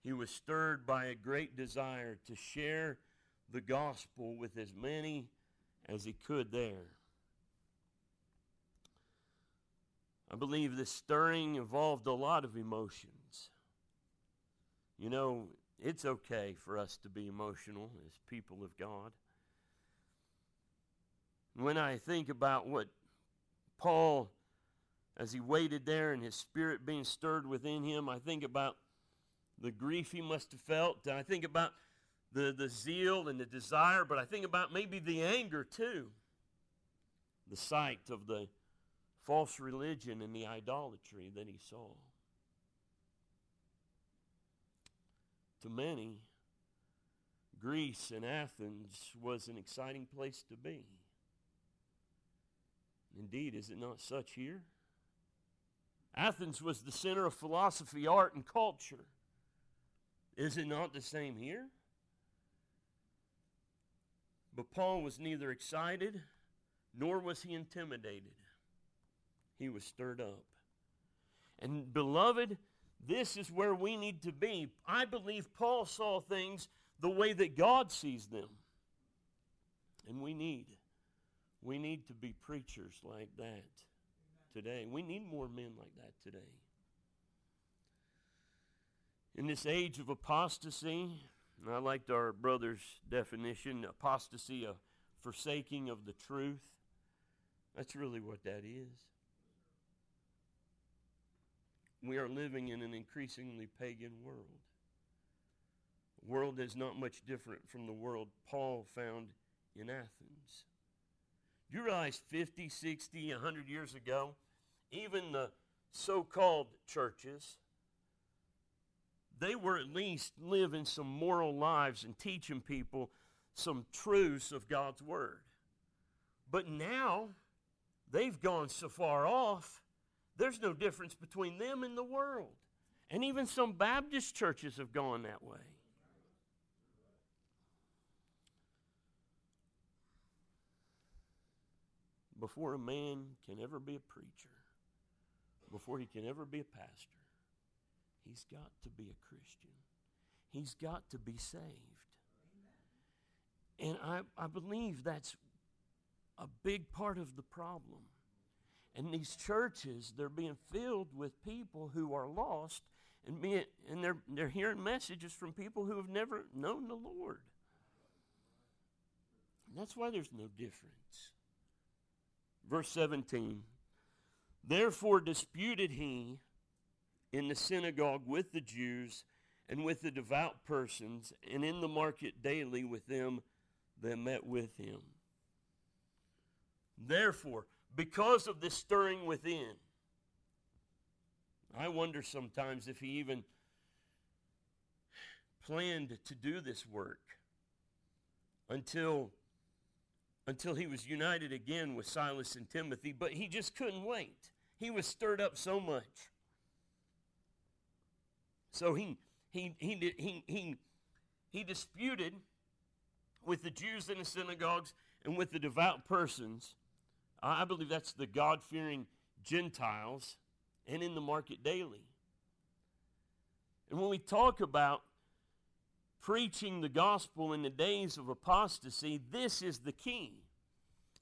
He 0.08 0.14
was 0.14 0.30
stirred 0.30 0.86
by 0.86 1.04
a 1.04 1.14
great 1.14 1.54
desire 1.54 2.18
to 2.28 2.34
share 2.34 2.96
the 3.52 3.60
gospel 3.60 4.36
with 4.36 4.56
as 4.56 4.72
many 4.72 5.26
as 5.86 6.04
he 6.04 6.14
could 6.14 6.50
there. 6.50 6.94
I 10.32 10.36
believe 10.36 10.76
this 10.78 10.90
stirring 10.90 11.56
involved 11.56 12.06
a 12.06 12.14
lot 12.14 12.46
of 12.46 12.56
emotions. 12.56 13.50
You 14.96 15.10
know, 15.10 15.48
it's 15.78 16.06
okay 16.06 16.56
for 16.58 16.78
us 16.78 16.96
to 17.02 17.10
be 17.10 17.28
emotional 17.28 17.90
as 18.06 18.18
people 18.30 18.64
of 18.64 18.78
God. 18.78 19.12
When 21.54 21.76
I 21.76 21.98
think 21.98 22.30
about 22.30 22.66
what 22.66 22.86
Paul, 23.78 24.30
as 25.18 25.32
he 25.32 25.40
waited 25.40 25.84
there 25.84 26.14
and 26.14 26.22
his 26.22 26.34
spirit 26.34 26.86
being 26.86 27.04
stirred 27.04 27.46
within 27.46 27.84
him, 27.84 28.08
I 28.08 28.18
think 28.18 28.42
about 28.42 28.78
the 29.60 29.70
grief 29.70 30.12
he 30.12 30.20
must 30.20 30.52
have 30.52 30.60
felt. 30.60 31.06
I 31.08 31.22
think 31.22 31.44
about 31.44 31.72
the, 32.32 32.54
the 32.56 32.68
zeal 32.68 33.28
and 33.28 33.40
the 33.40 33.46
desire, 33.46 34.04
but 34.04 34.18
I 34.18 34.24
think 34.24 34.44
about 34.44 34.72
maybe 34.72 34.98
the 34.98 35.22
anger 35.22 35.64
too. 35.64 36.08
The 37.50 37.56
sight 37.56 38.10
of 38.10 38.26
the 38.26 38.48
false 39.24 39.58
religion 39.58 40.22
and 40.22 40.34
the 40.34 40.46
idolatry 40.46 41.30
that 41.34 41.46
he 41.46 41.58
saw. 41.58 41.88
To 45.62 45.68
many, 45.68 46.18
Greece 47.58 48.12
and 48.14 48.24
Athens 48.24 49.12
was 49.20 49.48
an 49.48 49.56
exciting 49.56 50.06
place 50.14 50.44
to 50.48 50.56
be. 50.56 50.84
Indeed, 53.18 53.54
is 53.54 53.70
it 53.70 53.78
not 53.78 54.00
such 54.00 54.32
here? 54.34 54.62
Athens 56.16 56.62
was 56.62 56.80
the 56.80 56.92
center 56.92 57.26
of 57.26 57.34
philosophy, 57.34 58.06
art, 58.06 58.34
and 58.34 58.46
culture. 58.46 59.04
Is 60.38 60.56
it 60.56 60.68
not 60.68 60.94
the 60.94 61.02
same 61.02 61.34
here? 61.34 61.66
But 64.54 64.70
Paul 64.70 65.02
was 65.02 65.18
neither 65.18 65.50
excited 65.50 66.20
nor 66.96 67.18
was 67.18 67.42
he 67.42 67.54
intimidated. 67.54 68.32
He 69.58 69.68
was 69.68 69.84
stirred 69.84 70.20
up. 70.20 70.44
And 71.60 71.92
beloved, 71.92 72.56
this 73.04 73.36
is 73.36 73.50
where 73.50 73.74
we 73.74 73.96
need 73.96 74.22
to 74.22 74.32
be. 74.32 74.68
I 74.86 75.04
believe 75.04 75.52
Paul 75.54 75.86
saw 75.86 76.20
things 76.20 76.68
the 77.00 77.10
way 77.10 77.32
that 77.32 77.56
God 77.56 77.90
sees 77.90 78.26
them. 78.26 78.48
And 80.08 80.20
we 80.22 80.34
need 80.34 80.66
we 81.60 81.78
need 81.78 82.06
to 82.06 82.14
be 82.14 82.34
preachers 82.40 82.94
like 83.02 83.28
that 83.36 83.64
today. 84.54 84.86
We 84.88 85.02
need 85.02 85.28
more 85.28 85.48
men 85.48 85.72
like 85.76 85.94
that 85.96 86.12
today. 86.22 86.46
In 89.38 89.46
this 89.46 89.66
age 89.66 90.00
of 90.00 90.08
apostasy, 90.08 91.10
I 91.70 91.78
liked 91.78 92.10
our 92.10 92.32
brother's 92.32 92.82
definition 93.08 93.84
apostasy, 93.84 94.64
a 94.64 94.74
forsaking 95.22 95.88
of 95.88 96.06
the 96.06 96.12
truth. 96.12 96.58
That's 97.76 97.94
really 97.94 98.18
what 98.18 98.42
that 98.42 98.64
is. 98.64 98.88
We 102.02 102.16
are 102.16 102.28
living 102.28 102.66
in 102.66 102.82
an 102.82 102.92
increasingly 102.92 103.68
pagan 103.78 104.10
world. 104.24 104.58
The 106.20 106.32
world 106.32 106.58
is 106.58 106.74
not 106.74 106.98
much 106.98 107.24
different 107.24 107.60
from 107.68 107.86
the 107.86 107.92
world 107.92 108.30
Paul 108.50 108.88
found 108.92 109.28
in 109.76 109.88
Athens. 109.88 110.64
Do 111.70 111.78
you 111.78 111.84
realize 111.84 112.20
50, 112.28 112.68
60, 112.68 113.30
100 113.34 113.68
years 113.68 113.94
ago, 113.94 114.34
even 114.90 115.30
the 115.30 115.50
so 115.92 116.24
called 116.24 116.66
churches, 116.88 117.58
they 119.40 119.54
were 119.54 119.78
at 119.78 119.92
least 119.92 120.32
living 120.40 120.84
some 120.84 121.06
moral 121.06 121.56
lives 121.56 122.04
and 122.04 122.18
teaching 122.18 122.60
people 122.60 123.10
some 123.54 123.86
truths 123.92 124.52
of 124.52 124.68
God's 124.68 125.02
Word. 125.02 125.40
But 126.50 126.68
now, 126.68 127.30
they've 128.10 128.40
gone 128.40 128.68
so 128.68 128.88
far 128.88 129.26
off 129.26 129.82
there's 130.38 130.62
no 130.62 130.72
difference 130.72 131.14
between 131.14 131.58
them 131.58 131.82
and 131.82 131.98
the 131.98 132.04
world. 132.04 132.52
And 133.10 133.24
even 133.24 133.46
some 133.46 133.72
Baptist 133.72 134.34
churches 134.34 134.76
have 134.76 134.92
gone 134.92 135.22
that 135.22 135.42
way. 135.42 135.58
Before 142.38 142.74
a 142.74 142.78
man 142.78 143.24
can 143.46 143.60
ever 143.60 143.80
be 143.80 143.96
a 143.96 144.00
preacher, 144.00 144.48
before 145.72 145.98
he 145.98 146.06
can 146.06 146.24
ever 146.24 146.44
be 146.44 146.60
a 146.60 146.64
pastor, 146.64 147.08
he's 148.28 148.44
got 148.50 148.70
to 148.82 148.88
be 148.88 149.04
a 149.04 149.26
Christian. 149.28 149.70
He's 150.50 150.74
got 150.74 151.08
to 151.10 151.18
be 151.18 151.36
saved. 151.36 151.62
And 153.80 153.96
I, 154.02 154.20
I 154.36 154.46
believe 154.46 155.04
that's 155.04 155.36
a 156.38 156.46
big 156.64 156.90
part 156.90 157.18
of 157.18 157.36
the 157.36 157.42
problem. 157.42 158.00
And 158.94 159.12
these 159.12 159.36
churches, 159.36 160.12
they're 160.16 160.28
being 160.28 160.56
filled 160.72 161.08
with 161.16 161.44
people 161.44 161.90
who 161.94 162.14
are 162.14 162.28
lost 162.28 162.82
and, 163.26 163.44
and 163.90 164.02
they're, 164.02 164.16
they're 164.28 164.48
hearing 164.48 164.82
messages 164.82 165.32
from 165.32 165.52
people 165.52 165.84
who 165.84 165.96
have 165.96 166.08
never 166.08 166.46
known 166.54 166.88
the 166.88 166.94
Lord. 166.94 167.40
And 169.68 169.78
that's 169.78 169.96
why 169.96 170.10
there's 170.10 170.30
no 170.32 170.46
difference. 170.56 171.30
Verse 172.68 172.88
17 172.90 173.62
Therefore 174.66 175.20
disputed 175.20 175.92
he 175.92 176.40
in 177.32 177.48
the 177.48 177.54
synagogue 177.54 178.22
with 178.26 178.52
the 178.52 178.60
Jews 178.60 179.24
and 179.68 179.84
with 179.84 180.00
the 180.00 180.10
devout 180.10 180.64
persons, 180.64 181.32
and 181.52 181.62
in 181.62 181.82
the 181.82 181.88
market 181.88 182.42
daily 182.42 182.84
with 182.84 183.06
them 183.06 183.42
that 184.00 184.16
met 184.16 184.46
with 184.46 184.74
him. 184.78 185.00
Therefore, 186.96 187.66
because 187.94 188.46
of 188.46 188.60
this 188.60 188.74
stirring 188.74 189.26
within. 189.26 189.74
I 191.78 191.88
wonder 191.88 192.22
sometimes 192.22 192.88
if 192.88 193.00
he 193.00 193.18
even 193.18 193.44
planned 195.66 196.18
to 196.24 196.34
do 196.34 196.60
this 196.60 196.86
work 196.86 197.20
until 198.70 199.32
until 200.46 200.74
he 200.74 200.86
was 200.86 201.06
united 201.06 201.52
again 201.52 201.94
with 201.94 202.06
Silas 202.06 202.56
and 202.56 202.70
Timothy, 202.70 203.12
but 203.12 203.32
he 203.32 203.48
just 203.48 203.76
couldn't 203.76 204.04
wait. 204.04 204.48
He 204.80 204.90
was 204.90 205.06
stirred 205.06 205.42
up 205.42 205.58
so 205.58 205.78
much. 205.78 206.30
So 208.78 208.94
he 208.94 209.18
he 209.50 209.74
he 209.78 210.14
he 210.16 210.44
he, 210.46 210.76
he 211.50 211.64
disputed 211.64 212.34
with 213.44 213.62
the 213.62 213.70
Jews 213.70 214.08
in 214.08 214.18
the 214.18 214.24
synagogues 214.24 214.94
and 215.24 215.36
with 215.36 215.50
the 215.50 215.58
devout 215.58 216.06
persons 216.06 216.74
I 217.42 217.64
believe 217.64 217.88
that's 217.88 218.12
the 218.12 218.26
God 218.26 218.62
fearing 218.62 219.06
Gentiles 219.42 220.36
and 220.86 221.02
in 221.02 221.14
the 221.14 221.20
market 221.20 221.62
daily. 221.62 222.04
And 223.90 224.00
when 224.00 224.10
we 224.10 224.18
talk 224.18 224.60
about 224.60 225.02
preaching 226.20 226.80
the 226.80 226.88
gospel 226.88 227.52
in 227.52 227.62
the 227.62 227.70
days 227.70 228.16
of 228.16 228.28
apostasy, 228.28 229.20
this 229.30 229.62
is 229.62 229.80
the 229.80 229.92
key. 229.92 230.42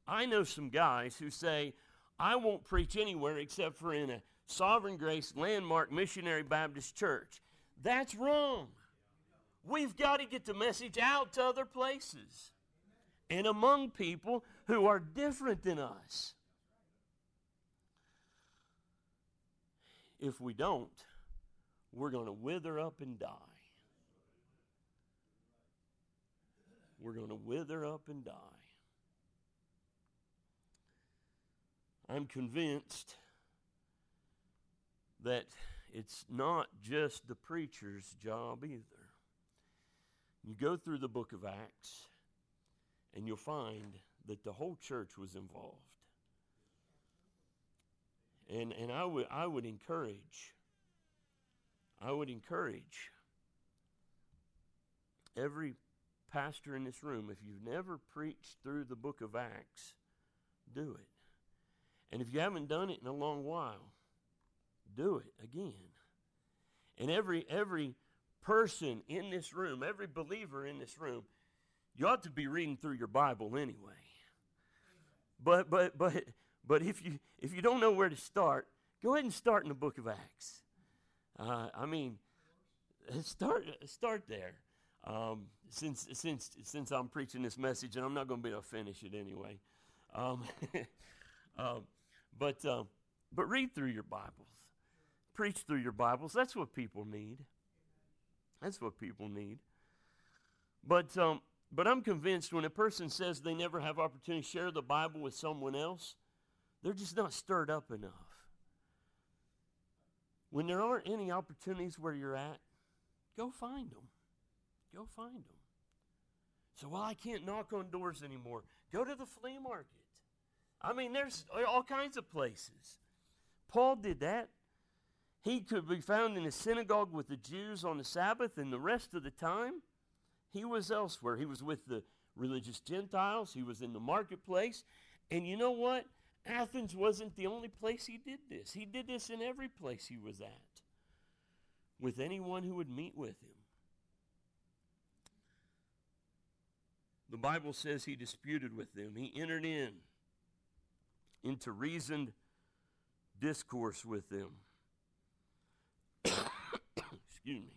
I 0.09 0.27
know 0.27 0.45
some 0.45 0.71
guys 0.71 1.17
who 1.17 1.31
say, 1.31 1.75
I 2.19 2.37
won't 2.37 2.65
preach 2.65 2.97
anywhere 2.97 3.39
except 3.39 3.77
for 3.77 3.93
in 3.93 4.11
a 4.11 4.23
Sovereign 4.47 4.97
Grace 4.97 5.33
Landmark 5.37 5.93
Missionary 5.93 6.43
Baptist 6.43 6.97
Church. 6.97 7.43
That's 7.83 8.15
wrong. 8.15 8.69
We've 9.69 9.97
got 9.97 10.21
to 10.21 10.27
get 10.27 10.45
the 10.45 10.55
message 10.55 10.99
out 11.01 11.33
to 11.35 11.45
other 11.45 11.65
places 11.65 12.53
and 13.29 13.47
among 13.47 13.91
people 13.91 14.45
who 14.67 14.87
are 14.87 15.01
different 15.01 15.65
than 15.65 15.79
us. 15.79 16.35
If 20.21 20.41
we 20.41 20.55
don't, 20.55 20.89
we're 21.93 22.11
going 22.11 22.27
to 22.27 22.33
wither 22.33 22.79
up 22.79 23.01
and 23.01 23.19
die. 23.19 23.29
We're 27.01 27.13
going 27.13 27.29
to 27.29 27.35
wither 27.35 27.85
up 27.85 28.03
and 28.09 28.25
die. 28.25 28.33
I'm 32.09 32.27
convinced 32.27 33.17
that 35.27 35.45
it's 35.93 36.25
not 36.31 36.69
just 36.83 37.27
the 37.27 37.35
preacher's 37.35 38.15
job 38.23 38.65
either. 38.65 38.83
You 40.45 40.55
go 40.55 40.77
through 40.77 40.99
the 40.99 41.09
book 41.09 41.33
of 41.33 41.45
Acts, 41.45 42.07
and 43.15 43.27
you'll 43.27 43.37
find 43.37 43.99
that 44.29 44.45
the 44.45 44.53
whole 44.53 44.79
church 44.81 45.19
was 45.19 45.35
involved. 45.35 45.81
And, 48.49 48.73
and 48.73 48.93
I, 48.93 49.05
would, 49.05 49.27
I 49.29 49.47
would 49.47 49.67
encourage, 49.67 50.55
I 52.01 52.13
would 52.13 52.31
encourage 52.31 53.11
every 55.37 55.75
pastor 56.33 56.77
in 56.77 56.85
this 56.85 57.03
room, 57.03 57.31
if 57.33 57.39
you've 57.45 57.65
never 57.65 57.99
preached 57.99 58.59
through 58.63 58.85
the 58.85 58.95
book 58.95 59.21
of 59.21 59.35
Acts, 59.35 59.95
do 60.73 60.97
it. 61.01 61.09
And 62.13 62.23
if 62.23 62.33
you 62.33 62.39
haven't 62.39 62.69
done 62.69 62.91
it 62.91 63.01
in 63.03 63.09
a 63.09 63.13
long 63.13 63.43
while, 63.43 63.93
do 64.97 65.19
it 65.19 65.33
again. 65.43 65.73
And 66.99 67.11
every 67.11 67.47
every 67.49 67.95
person 68.43 69.03
in 69.09 69.31
this 69.31 69.53
room, 69.55 69.83
every 69.83 70.07
believer 70.07 70.67
in 70.67 70.79
this 70.79 70.99
room, 70.99 71.25
you 71.95 72.07
ought 72.07 72.23
to 72.23 72.31
be 72.31 72.47
reading 72.47 72.77
through 72.77 72.95
your 72.95 73.09
Bible 73.09 73.57
anyway. 73.57 73.93
But 75.43 75.69
but 75.69 75.99
but 75.99 76.25
but 76.67 76.83
if 76.83 77.05
you 77.05 77.19
if 77.39 77.55
you 77.55 77.63
don't 77.63 77.81
know 77.81 77.93
where 77.93 78.09
to 78.09 78.17
start, 78.17 78.69
go 79.03 79.15
ahead 79.15 79.25
and 79.25 79.33
start 79.33 79.63
in 79.63 79.69
the 79.69 79.75
book 79.75 79.99
of 79.99 80.09
Acts. 80.09 80.63
Uh, 81.39 81.69
I 81.75 81.87
mean, 81.87 82.19
start 83.23 83.65
start 83.85 84.23
there. 84.29 84.55
Um, 85.05 85.47
since 85.71 86.09
since 86.13 86.51
since 86.65 86.91
I'm 86.91 87.09
preaching 87.09 87.43
this 87.43 87.59
message, 87.59 87.97
and 87.97 88.05
I'm 88.05 88.15
not 88.15 88.27
going 88.29 88.41
to 88.41 88.43
be 88.43 88.51
able 88.51 88.63
to 88.63 88.67
finish 88.67 89.03
it 89.03 89.15
anyway. 89.15 89.59
Um, 90.15 90.45
um, 91.59 91.83
but 92.39 92.65
um, 92.65 92.89
but 93.33 93.49
read 93.49 93.75
through 93.75 93.89
your 93.89 94.03
Bibles, 94.03 94.56
preach 95.37 95.59
through 95.59 95.79
your 95.79 95.93
Bibles. 95.93 96.33
That's 96.33 96.57
what 96.57 96.73
people 96.73 97.05
need. 97.05 97.39
That's 98.63 98.81
what 98.81 98.99
people 98.99 99.29
need. 99.29 99.59
But 100.87 101.17
um, 101.19 101.43
but 101.71 101.87
I'm 101.87 102.01
convinced 102.01 102.53
when 102.53 102.65
a 102.65 102.71
person 102.71 103.11
says 103.11 103.41
they 103.41 103.55
never 103.55 103.81
have 103.81 103.99
opportunity 103.99 104.43
to 104.43 104.49
share 104.49 104.71
the 104.71 104.83
Bible 104.83 105.21
with 105.21 105.35
someone 105.35 105.75
else, 105.75 106.15
they're 106.83 106.93
just 106.93 107.17
not 107.17 107.33
stirred 107.33 107.71
up 107.71 107.91
enough. 107.91 108.13
When 110.51 110.67
there 110.67 110.81
aren't 110.81 111.09
any 111.09 111.31
opportunities 111.31 111.99
where 111.99 112.15
you're 112.15 112.37
at, 112.37 112.59
go 113.37 113.51
find 113.51 113.91
them. 113.91 114.09
Go 114.95 115.07
find 115.15 115.35
them. 115.35 115.57
So, 116.77 116.89
well, 116.89 117.03
I 117.03 117.15
can't 117.15 117.45
knock 117.45 117.73
on 117.73 117.91
doors 117.91 118.23
anymore. 118.23 118.63
Go 118.93 119.05
to 119.05 119.15
the 119.15 119.27
flea 119.27 119.59
market. 119.59 119.87
I 120.81 120.93
mean, 120.93 121.13
there's 121.13 121.45
all 121.69 121.83
kinds 121.83 122.17
of 122.17 122.31
places. 122.31 122.99
Paul 123.69 123.97
did 123.97 124.21
that. 124.21 124.49
He 125.47 125.61
could 125.61 125.89
be 125.89 126.01
found 126.01 126.37
in 126.37 126.45
a 126.45 126.51
synagogue 126.51 127.13
with 127.13 127.29
the 127.29 127.37
Jews 127.37 127.85
on 127.85 127.99
the 127.99 128.05
Sabbath, 128.05 128.59
and 128.59 128.73
the 128.73 128.81
rest 128.81 129.15
of 129.15 129.23
the 129.23 129.31
time, 129.31 129.75
he 130.53 130.65
was 130.65 130.91
elsewhere. 130.91 131.37
He 131.37 131.47
was 131.47 131.63
with 131.63 131.87
the 131.87 132.03
religious 132.35 132.81
Gentiles, 132.81 133.53
he 133.55 133.63
was 133.63 133.81
in 133.81 133.93
the 133.93 134.01
marketplace. 134.01 134.83
And 135.31 135.47
you 135.47 135.57
know 135.57 135.71
what? 135.71 136.05
Athens 136.45 136.97
wasn't 136.97 137.37
the 137.37 137.47
only 137.47 137.69
place 137.69 138.07
he 138.07 138.17
did 138.17 138.41
this. 138.51 138.73
He 138.73 138.85
did 138.85 139.07
this 139.07 139.31
in 139.31 139.41
every 139.41 139.69
place 139.69 140.09
he 140.09 140.17
was 140.17 140.41
at, 140.41 140.81
with 142.01 142.19
anyone 142.19 142.65
who 142.65 142.75
would 142.75 142.91
meet 142.91 143.17
with 143.17 143.41
him. 143.41 143.55
The 147.31 147.39
Bible 147.39 147.73
says 147.73 148.05
he 148.05 148.17
disputed 148.17 148.77
with 148.77 148.95
them. 148.95 149.13
He 149.15 149.33
entered 149.41 149.65
in 149.65 149.91
into 151.45 151.71
reasoned 151.71 152.33
discourse 153.41 154.05
with 154.05 154.29
them. 154.29 154.49
Excuse 157.47 157.63
me. 157.63 157.73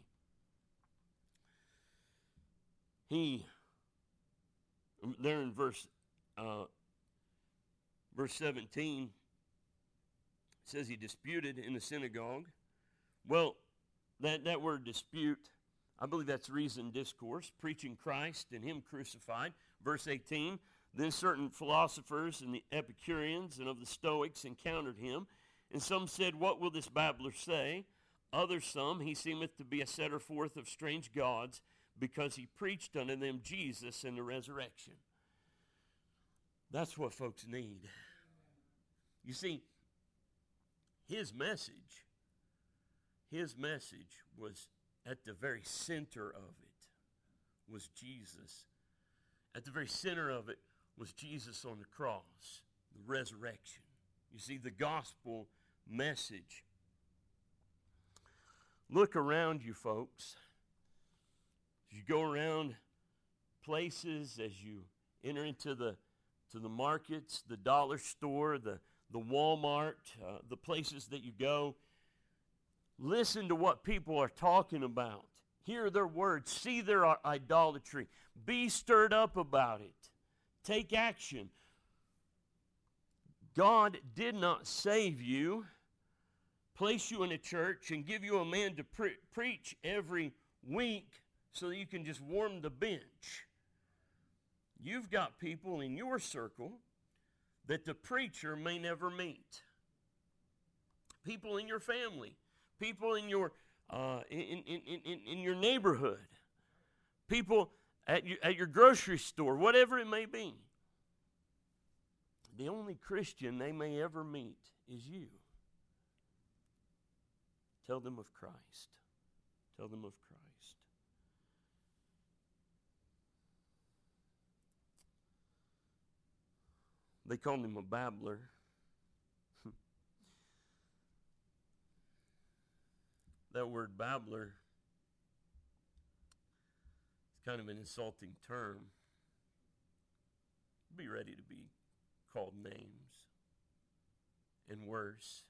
He, 3.07 3.45
there 5.19 5.41
in 5.41 5.53
verse 5.53 5.87
uh, 6.39 6.63
verse 8.17 8.33
17 8.33 9.09
says 10.63 10.87
he 10.87 10.95
disputed 10.95 11.59
in 11.59 11.75
the 11.75 11.81
synagogue. 11.81 12.45
Well, 13.27 13.57
that, 14.21 14.43
that 14.45 14.59
word 14.59 14.83
dispute, 14.83 15.51
I 15.99 16.07
believe 16.07 16.25
that's 16.25 16.49
reason 16.49 16.89
discourse, 16.89 17.51
preaching 17.61 17.95
Christ 17.95 18.47
and 18.51 18.63
him 18.63 18.81
crucified. 18.89 19.53
Verse 19.83 20.07
18, 20.07 20.57
then 20.95 21.11
certain 21.11 21.49
philosophers 21.49 22.41
and 22.41 22.55
the 22.55 22.63
Epicureans 22.71 23.59
and 23.59 23.67
of 23.67 23.79
the 23.79 23.85
Stoics 23.85 24.45
encountered 24.45 24.97
him, 24.97 25.27
and 25.71 25.79
some 25.79 26.07
said, 26.07 26.33
What 26.33 26.59
will 26.59 26.71
this 26.71 26.89
babbler 26.89 27.33
say? 27.33 27.85
Others 28.31 28.65
some, 28.65 28.99
he 28.99 29.15
seemeth 29.15 29.57
to 29.57 29.63
be 29.63 29.81
a 29.81 29.87
setter 29.87 30.19
forth 30.19 30.55
of 30.55 30.69
strange 30.69 31.13
gods, 31.13 31.61
because 31.97 32.35
he 32.35 32.45
preached 32.45 32.95
unto 32.95 33.15
them 33.15 33.41
Jesus 33.43 34.03
and 34.03 34.17
the 34.17 34.23
resurrection. 34.23 34.93
That's 36.71 36.97
what 36.97 37.13
folks 37.13 37.45
need. 37.47 37.81
You 39.25 39.33
see, 39.33 39.63
his 41.07 41.33
message, 41.33 42.05
his 43.31 43.57
message 43.57 44.23
was 44.37 44.69
at 45.05 45.25
the 45.25 45.33
very 45.33 45.61
center 45.63 46.29
of 46.29 46.53
it 46.61 47.71
was 47.71 47.89
Jesus. 47.89 48.65
At 49.55 49.65
the 49.65 49.71
very 49.71 49.87
center 49.87 50.29
of 50.29 50.49
it 50.49 50.59
was 50.97 51.11
Jesus 51.11 51.65
on 51.65 51.79
the 51.79 51.85
cross, 51.85 52.61
the 52.93 53.01
resurrection. 53.05 53.83
You 54.31 54.39
see, 54.39 54.57
the 54.57 54.71
gospel 54.71 55.47
message. 55.89 56.63
Look 58.91 59.15
around 59.15 59.63
you, 59.63 59.73
folks. 59.73 60.35
As 61.91 61.97
you 61.97 62.03
go 62.07 62.21
around 62.21 62.75
places, 63.63 64.39
as 64.43 64.63
you 64.63 64.83
enter 65.23 65.45
into 65.45 65.75
the 65.75 65.95
to 66.51 66.59
the 66.59 66.69
markets, 66.69 67.43
the 67.47 67.57
dollar 67.57 67.99
store, 67.99 68.57
the, 68.57 68.79
the 69.11 69.19
Walmart, 69.19 69.93
uh, 70.25 70.39
the 70.49 70.57
places 70.57 71.05
that 71.07 71.23
you 71.23 71.31
go, 71.31 71.75
listen 72.97 73.49
to 73.49 73.55
what 73.55 73.83
people 73.83 74.17
are 74.17 74.29
talking 74.29 74.83
about. 74.83 75.25
Hear 75.61 75.91
their 75.91 76.07
words. 76.07 76.51
See 76.51 76.81
their 76.81 77.05
idolatry. 77.25 78.07
Be 78.45 78.69
stirred 78.69 79.13
up 79.13 79.37
about 79.37 79.81
it. 79.81 79.93
Take 80.63 80.91
action. 80.93 81.49
God 83.55 83.99
did 84.15 84.35
not 84.35 84.65
save 84.65 85.21
you, 85.21 85.65
place 86.79 87.11
you 87.11 87.23
in 87.23 87.33
a 87.33 87.37
church, 87.37 87.91
and 87.91 88.05
give 88.05 88.23
you 88.23 88.39
a 88.39 88.45
man 88.45 88.73
to 88.77 88.85
pre- 88.85 89.17
preach 89.33 89.75
every 89.83 90.31
week 90.65 91.09
so 91.51 91.67
that 91.67 91.75
you 91.75 91.85
can 91.85 92.05
just 92.05 92.21
warm 92.21 92.61
the 92.61 92.69
bench. 92.69 93.45
You've 94.81 95.11
got 95.11 95.37
people 95.39 95.81
in 95.81 95.97
your 95.97 96.19
circle 96.19 96.71
that 97.67 97.83
the 97.85 97.93
preacher 97.93 98.55
may 98.55 98.79
never 98.79 99.09
meet. 99.09 99.61
People 101.25 101.57
in 101.57 101.67
your 101.67 101.81
family, 101.81 102.37
people 102.79 103.15
in 103.15 103.27
your 103.27 103.51
uh, 103.89 104.21
in, 104.29 104.39
in, 104.39 104.81
in, 105.03 105.19
in 105.33 105.39
your 105.39 105.55
neighborhood, 105.55 106.27
people 107.27 107.71
at 108.07 108.25
your, 108.25 108.37
at 108.41 108.55
your 108.55 108.67
grocery 108.67 109.17
store, 109.17 109.57
whatever 109.57 109.99
it 109.99 110.07
may 110.07 110.25
be. 110.25 110.53
The 112.57 112.69
only 112.69 112.95
Christian 112.95 113.57
they 113.57 113.73
may 113.73 114.01
ever 114.01 114.23
meet 114.23 114.59
is 114.87 115.05
you. 115.05 115.27
Tell 117.89 117.99
them 117.99 118.19
of 118.19 118.31
Christ. 118.35 118.89
Tell 119.75 119.87
them 119.87 120.05
of 120.05 120.13
Christ. 120.27 120.75
They 127.25 127.37
called 127.37 127.65
him 127.65 127.77
a 127.77 127.81
babbler. 127.81 128.41
that 133.53 133.67
word 133.67 133.97
babbler 133.97 134.53
is 137.33 137.41
kind 137.43 137.59
of 137.59 137.69
an 137.69 137.79
insulting 137.79 138.35
term. 138.47 138.81
Be 140.95 141.07
ready 141.07 141.33
to 141.33 141.41
be 141.41 141.71
called 142.31 142.53
names 142.63 143.25
and 144.69 144.85
worse. 144.85 145.41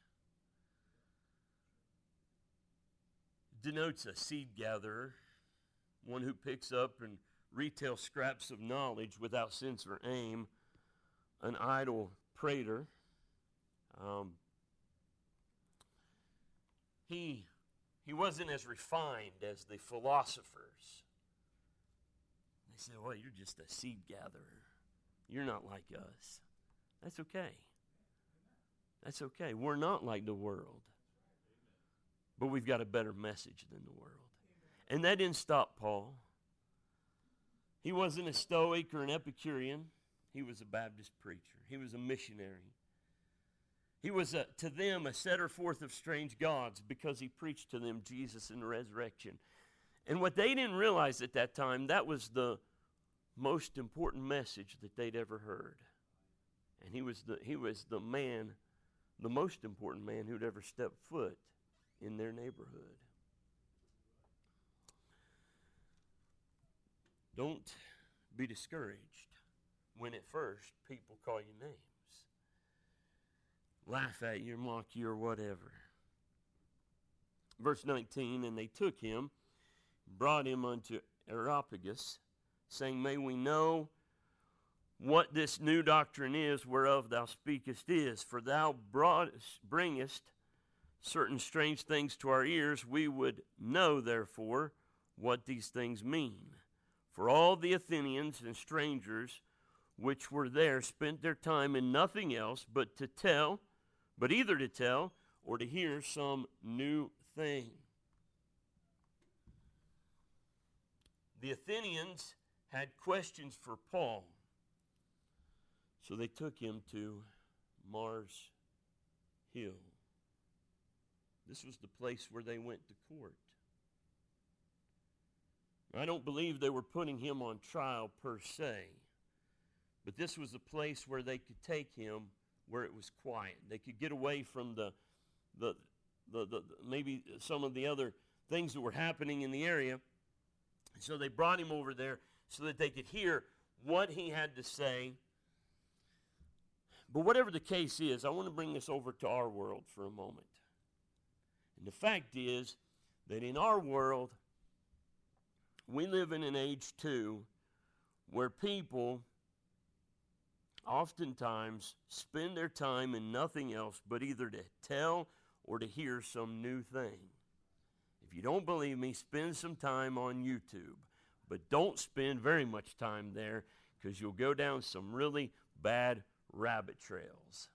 Denotes 3.62 4.06
a 4.06 4.16
seed 4.16 4.50
gatherer, 4.58 5.16
one 6.06 6.22
who 6.22 6.34
picks 6.34 6.72
up 6.72 7.02
and 7.02 7.18
retails 7.54 8.02
scraps 8.02 8.52
of 8.52 8.60
knowledge 8.62 9.18
without 9.20 9.54
sense 9.54 9.86
or 9.88 10.00
aim 10.08 10.48
an 11.42 11.56
idle 11.60 12.12
prater. 12.36 12.88
Um, 14.00 14.34
he, 17.08 17.46
he 18.06 18.14
wasn't 18.14 18.50
as 18.50 18.68
refined 18.68 19.44
as 19.50 19.66
the 19.66 19.78
philosophers. 19.78 21.04
They 22.68 22.76
said, 22.78 22.96
well, 23.04 23.16
you're 23.16 23.32
just 23.38 23.60
a 23.60 23.68
seed 23.68 24.00
gatherer. 24.08 24.64
You're 25.28 25.46
not 25.46 25.66
like 25.70 25.86
us. 25.96 26.42
That's 27.04 27.20
okay. 27.20 27.50
That's 29.04 29.22
okay. 29.22 29.54
We're 29.54 29.76
not 29.76 30.04
like 30.04 30.26
the 30.26 30.34
world. 30.34 30.82
But 32.40 32.48
we've 32.48 32.66
got 32.66 32.82
a 32.82 32.86
better 32.86 33.14
message 33.14 33.66
than 33.70 33.82
the 33.86 34.00
world. 34.00 34.14
And 34.88 35.04
that 35.04 35.18
didn't 35.18 35.36
stop 35.36 35.78
Paul. 35.78 36.16
He 37.84 37.92
wasn't 37.92 38.28
a 38.28 38.34
Stoic 38.34 38.94
or 38.94 39.04
an 39.04 39.10
Epicurean. 39.10 39.86
He 40.34 40.42
was 40.42 40.62
a 40.62 40.66
Baptist 40.66 41.12
preacher, 41.22 41.58
he 41.70 41.78
was 41.78 41.94
a 41.94 41.98
missionary. 41.98 42.74
He 44.02 44.12
was 44.12 44.34
a, 44.34 44.46
to 44.60 44.70
them 44.70 45.06
a 45.06 45.14
setter 45.14 45.50
forth 45.50 45.82
of 45.82 45.92
strange 45.92 46.40
gods 46.40 46.80
because 46.80 47.20
he 47.20 47.28
preached 47.28 47.72
to 47.72 47.80
them 47.80 48.02
Jesus 48.08 48.50
and 48.50 48.62
the 48.62 48.66
resurrection. 48.66 49.40
And 50.08 50.22
what 50.22 50.38
they 50.38 50.56
didn't 50.56 50.76
realize 50.76 51.22
at 51.22 51.34
that 51.34 51.54
time, 51.54 51.88
that 51.88 52.08
was 52.08 52.30
the 52.30 52.60
most 53.36 53.78
important 53.78 54.24
message 54.24 54.78
that 54.82 54.96
they'd 54.96 55.18
ever 55.18 55.40
heard. 55.40 55.76
And 56.82 56.94
he 56.94 57.02
was 57.02 57.24
the, 57.24 57.40
he 57.44 57.58
was 57.58 57.88
the 57.90 58.00
man, 58.00 58.54
the 59.20 59.28
most 59.28 59.66
important 59.66 60.06
man 60.06 60.28
who'd 60.28 60.44
ever 60.44 60.62
stepped 60.62 60.98
foot 61.10 61.38
in 62.02 62.18
their 62.18 62.32
neighborhood. 62.32 62.98
Don't 67.36 67.72
be 68.36 68.48
discouraged 68.48 69.00
when 69.98 70.14
at 70.14 70.28
first 70.28 70.72
people 70.88 71.18
call 71.24 71.40
you 71.40 71.54
names, 71.62 71.76
laugh 73.86 74.22
at 74.24 74.42
you, 74.42 74.58
mock 74.58 74.88
you, 74.94 75.08
or 75.08 75.16
whatever. 75.16 75.72
Verse 77.60 77.86
19 77.86 78.44
And 78.44 78.58
they 78.58 78.68
took 78.68 79.00
him, 79.00 79.32
brought 80.18 80.48
him 80.48 80.66
unto 80.66 81.00
Areopagus, 81.30 82.20
saying, 82.68 83.02
May 83.02 83.18
we 83.18 83.36
know 83.36 83.90
what 84.98 85.34
this 85.34 85.60
new 85.60 85.82
doctrine 85.82 86.36
is 86.36 86.66
whereof 86.66 87.10
thou 87.10 87.26
speakest 87.26 87.90
is, 87.90 88.22
for 88.22 88.42
thou 88.42 88.76
bringest 88.92 90.24
certain 91.02 91.40
strange 91.40 91.84
things 91.84 92.16
to 92.18 92.30
our 92.30 92.46
ears. 92.46 92.86
We 92.86 93.08
would 93.08 93.42
know, 93.60 94.02
therefore, 94.02 94.74
what 95.16 95.46
these 95.46 95.68
things 95.68 96.04
mean. 96.04 96.56
For 97.14 97.30
all 97.30 97.56
the 97.56 97.74
Athenians 97.74 98.42
and 98.46 98.56
strangers 98.56 99.42
which 100.00 100.32
were 100.32 100.50
there 100.50 100.82
spent 100.82 101.22
their 101.22 101.36
time 101.36 101.76
in 101.76 101.92
nothing 101.92 102.34
else 102.34 102.66
but 102.72 102.96
to 102.98 103.08
tell, 103.08 103.60
but 104.18 104.32
either 104.32 104.58
to 104.58 104.68
tell 104.68 105.14
or 105.44 105.58
to 105.58 105.66
hear 105.66 106.02
some 106.02 106.46
new 106.64 107.12
thing. 107.36 107.72
The 111.42 111.52
Athenians 111.52 112.36
had 112.70 112.96
questions 112.96 113.58
for 113.60 113.78
Paul, 113.92 114.26
so 116.02 116.16
they 116.16 116.28
took 116.28 116.58
him 116.60 116.82
to 116.92 117.24
Mars 117.90 118.52
Hill. 119.54 119.89
This 121.50 121.66
was 121.66 121.78
the 121.78 121.88
place 121.88 122.28
where 122.32 122.44
they 122.44 122.60
went 122.60 122.88
to 122.88 122.94
court. 123.10 123.34
I 125.98 126.06
don't 126.06 126.24
believe 126.24 126.60
they 126.60 126.70
were 126.70 126.84
putting 126.84 127.18
him 127.18 127.42
on 127.42 127.60
trial 127.72 128.12
per 128.22 128.40
se, 128.40 128.86
but 130.06 130.16
this 130.16 130.38
was 130.38 130.54
a 130.54 130.60
place 130.60 131.06
where 131.08 131.24
they 131.24 131.40
could 131.40 131.62
take 131.66 131.96
him 131.96 132.26
where 132.70 132.84
it 132.84 132.94
was 132.94 133.12
quiet. 133.24 133.58
They 133.68 133.80
could 133.80 134.00
get 134.00 134.12
away 134.12 134.44
from 134.44 134.76
the, 134.76 134.94
the, 135.60 135.74
the, 136.32 136.46
the, 136.46 136.64
maybe 136.88 137.24
some 137.40 137.64
of 137.64 137.74
the 137.74 137.88
other 137.88 138.14
things 138.50 138.74
that 138.74 138.82
were 138.82 138.92
happening 138.92 139.42
in 139.42 139.50
the 139.50 139.66
area. 139.66 140.00
So 141.00 141.18
they 141.18 141.28
brought 141.28 141.60
him 141.60 141.72
over 141.72 141.96
there 141.96 142.20
so 142.50 142.66
that 142.66 142.78
they 142.78 142.90
could 142.90 143.08
hear 143.08 143.44
what 143.84 144.12
he 144.12 144.30
had 144.30 144.56
to 144.58 144.64
say. 144.64 145.14
But 147.12 147.22
whatever 147.22 147.50
the 147.50 147.60
case 147.60 148.00
is, 148.00 148.26
I 148.26 148.30
want 148.30 148.46
to 148.46 148.54
bring 148.54 148.74
this 148.74 148.90
over 148.90 149.12
to 149.14 149.28
our 149.28 149.50
world 149.50 149.86
for 149.96 150.06
a 150.06 150.12
moment. 150.12 150.46
And 151.80 151.88
the 151.88 151.92
fact 151.92 152.36
is 152.36 152.76
that 153.30 153.44
in 153.44 153.58
our 153.58 153.80
world, 153.80 154.36
we 155.88 156.06
live 156.06 156.32
in 156.34 156.44
an 156.44 156.56
age 156.56 156.94
too 156.98 157.46
where 158.30 158.50
people 158.50 159.22
oftentimes 160.88 161.96
spend 162.10 162.56
their 162.56 162.70
time 162.70 163.16
in 163.16 163.32
nothing 163.32 163.74
else 163.74 164.02
but 164.08 164.22
either 164.22 164.50
to 164.50 164.64
tell 164.88 165.28
or 165.64 165.80
to 165.80 165.88
hear 165.88 166.22
some 166.22 166.62
new 166.62 166.82
thing. 166.82 167.30
If 168.24 168.36
you 168.36 168.42
don't 168.42 168.66
believe 168.66 168.98
me, 169.00 169.14
spend 169.14 169.56
some 169.56 169.76
time 169.76 170.18
on 170.18 170.44
YouTube. 170.44 170.98
But 171.48 171.70
don't 171.72 171.98
spend 171.98 172.40
very 172.40 172.66
much 172.66 172.98
time 172.98 173.32
there 173.34 173.64
because 174.00 174.22
you'll 174.22 174.32
go 174.32 174.54
down 174.54 174.84
some 174.84 175.14
really 175.14 175.52
bad 175.82 176.24
rabbit 176.54 177.00
trails. 177.00 177.70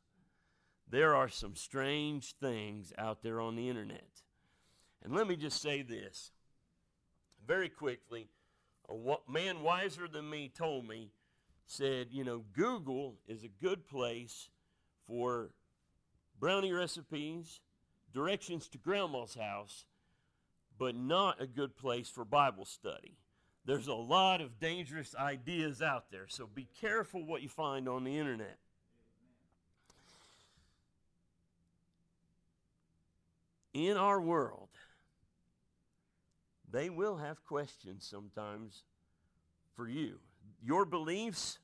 There 0.89 1.15
are 1.15 1.29
some 1.29 1.57
strange 1.57 2.35
things 2.35 2.93
out 2.99 3.23
there 3.23 3.41
on 3.41 3.57
the 3.57 3.69
internet. 3.69 4.23
And 5.03 5.15
let 5.15 5.27
me 5.27 5.37
just 5.37 5.61
say 5.61 5.83
this 5.83 6.31
very 7.47 7.69
quickly. 7.69 8.29
A 8.89 9.17
man 9.31 9.63
wiser 9.63 10.07
than 10.09 10.29
me 10.29 10.51
told 10.55 10.87
me, 10.87 11.11
said, 11.67 12.09
you 12.11 12.25
know, 12.25 12.45
Google 12.53 13.17
is 13.27 13.43
a 13.43 13.49
good 13.49 13.87
place 13.87 14.51
for 15.07 15.51
brownie 16.39 16.73
recipes, 16.73 17.61
directions 18.13 18.69
to 18.69 18.79
grandma's 18.79 19.35
house, 19.35 19.87
but 20.79 20.95
not 20.95 21.41
a 21.41 21.47
good 21.47 21.77
place 21.77 22.09
for 22.09 22.25
Bible 22.25 22.65
study. 22.65 23.17
There's 23.65 23.89
a 23.89 23.95
lot 23.95 24.41
of 24.41 24.61
dangerous 24.61 25.15
ideas 25.15 25.81
out 25.81 26.11
there, 26.11 26.27
so 26.29 26.47
be 26.47 26.69
careful 26.81 27.25
what 27.25 27.43
you 27.43 27.49
find 27.49 27.89
on 27.89 28.05
the 28.05 28.19
internet. 28.19 28.59
In 33.75 33.97
our 33.97 34.21
world, 34.21 34.69
they 36.71 36.91
will 36.91 37.17
have 37.17 37.45
questions 37.45 38.07
sometimes 38.09 38.85
for 39.75 39.89
you. 39.89 40.21
Your 40.63 40.85
beliefs, 40.85 41.59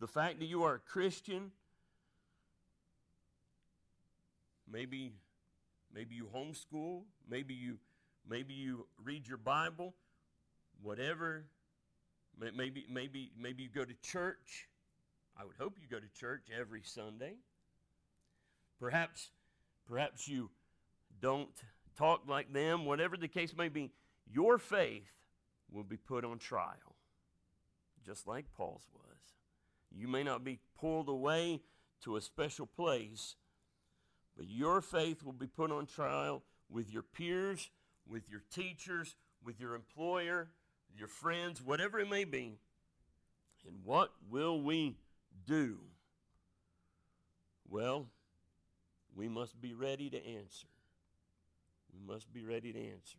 the 0.00 0.06
fact 0.06 0.38
that 0.40 0.46
you 0.46 0.64
are 0.64 0.76
a 0.76 0.78
Christian, 0.78 1.52
maybe 4.70 5.12
maybe 5.94 6.14
you 6.14 6.28
homeschool, 6.34 7.02
maybe 7.28 7.52
you 7.52 7.76
maybe 8.28 8.54
you 8.54 8.86
read 9.04 9.28
your 9.28 9.38
Bible, 9.38 9.94
whatever. 10.82 11.44
Maybe 12.38 12.86
maybe 12.88 13.32
maybe 13.38 13.64
you 13.64 13.68
go 13.68 13.84
to 13.84 13.94
church. 14.02 14.68
I 15.38 15.44
would 15.44 15.56
hope 15.56 15.76
you 15.78 15.86
go 15.88 16.00
to 16.00 16.08
church 16.18 16.46
every 16.58 16.82
Sunday. 16.84 17.34
Perhaps 18.78 19.28
perhaps 19.86 20.26
you 20.26 20.48
don't 21.20 21.50
talk 21.96 22.22
like 22.26 22.52
them, 22.52 22.84
whatever 22.84 23.16
the 23.16 23.28
case 23.28 23.54
may 23.56 23.68
be, 23.68 23.90
your 24.32 24.58
faith 24.58 25.12
will 25.70 25.84
be 25.84 25.96
put 25.96 26.24
on 26.24 26.38
trial, 26.38 26.96
just 28.04 28.26
like 28.26 28.52
Paul's 28.56 28.88
was. 28.94 29.10
You 29.90 30.08
may 30.08 30.22
not 30.22 30.44
be 30.44 30.60
pulled 30.78 31.08
away 31.08 31.60
to 32.04 32.16
a 32.16 32.20
special 32.20 32.66
place, 32.66 33.36
but 34.36 34.48
your 34.48 34.80
faith 34.80 35.22
will 35.22 35.32
be 35.32 35.46
put 35.46 35.70
on 35.70 35.86
trial 35.86 36.42
with 36.68 36.90
your 36.90 37.02
peers, 37.02 37.70
with 38.08 38.28
your 38.28 38.42
teachers, 38.52 39.16
with 39.44 39.60
your 39.60 39.74
employer, 39.74 40.48
your 40.96 41.08
friends, 41.08 41.60
whatever 41.60 41.98
it 41.98 42.08
may 42.08 42.24
be. 42.24 42.58
And 43.66 43.84
what 43.84 44.12
will 44.30 44.62
we 44.62 44.96
do? 45.46 45.78
Well, 47.68 48.06
we 49.14 49.28
must 49.28 49.60
be 49.60 49.74
ready 49.74 50.08
to 50.10 50.16
answer. 50.16 50.68
We 51.92 52.12
must 52.12 52.32
be 52.32 52.44
ready 52.44 52.72
to 52.72 52.78
answer. 52.78 53.18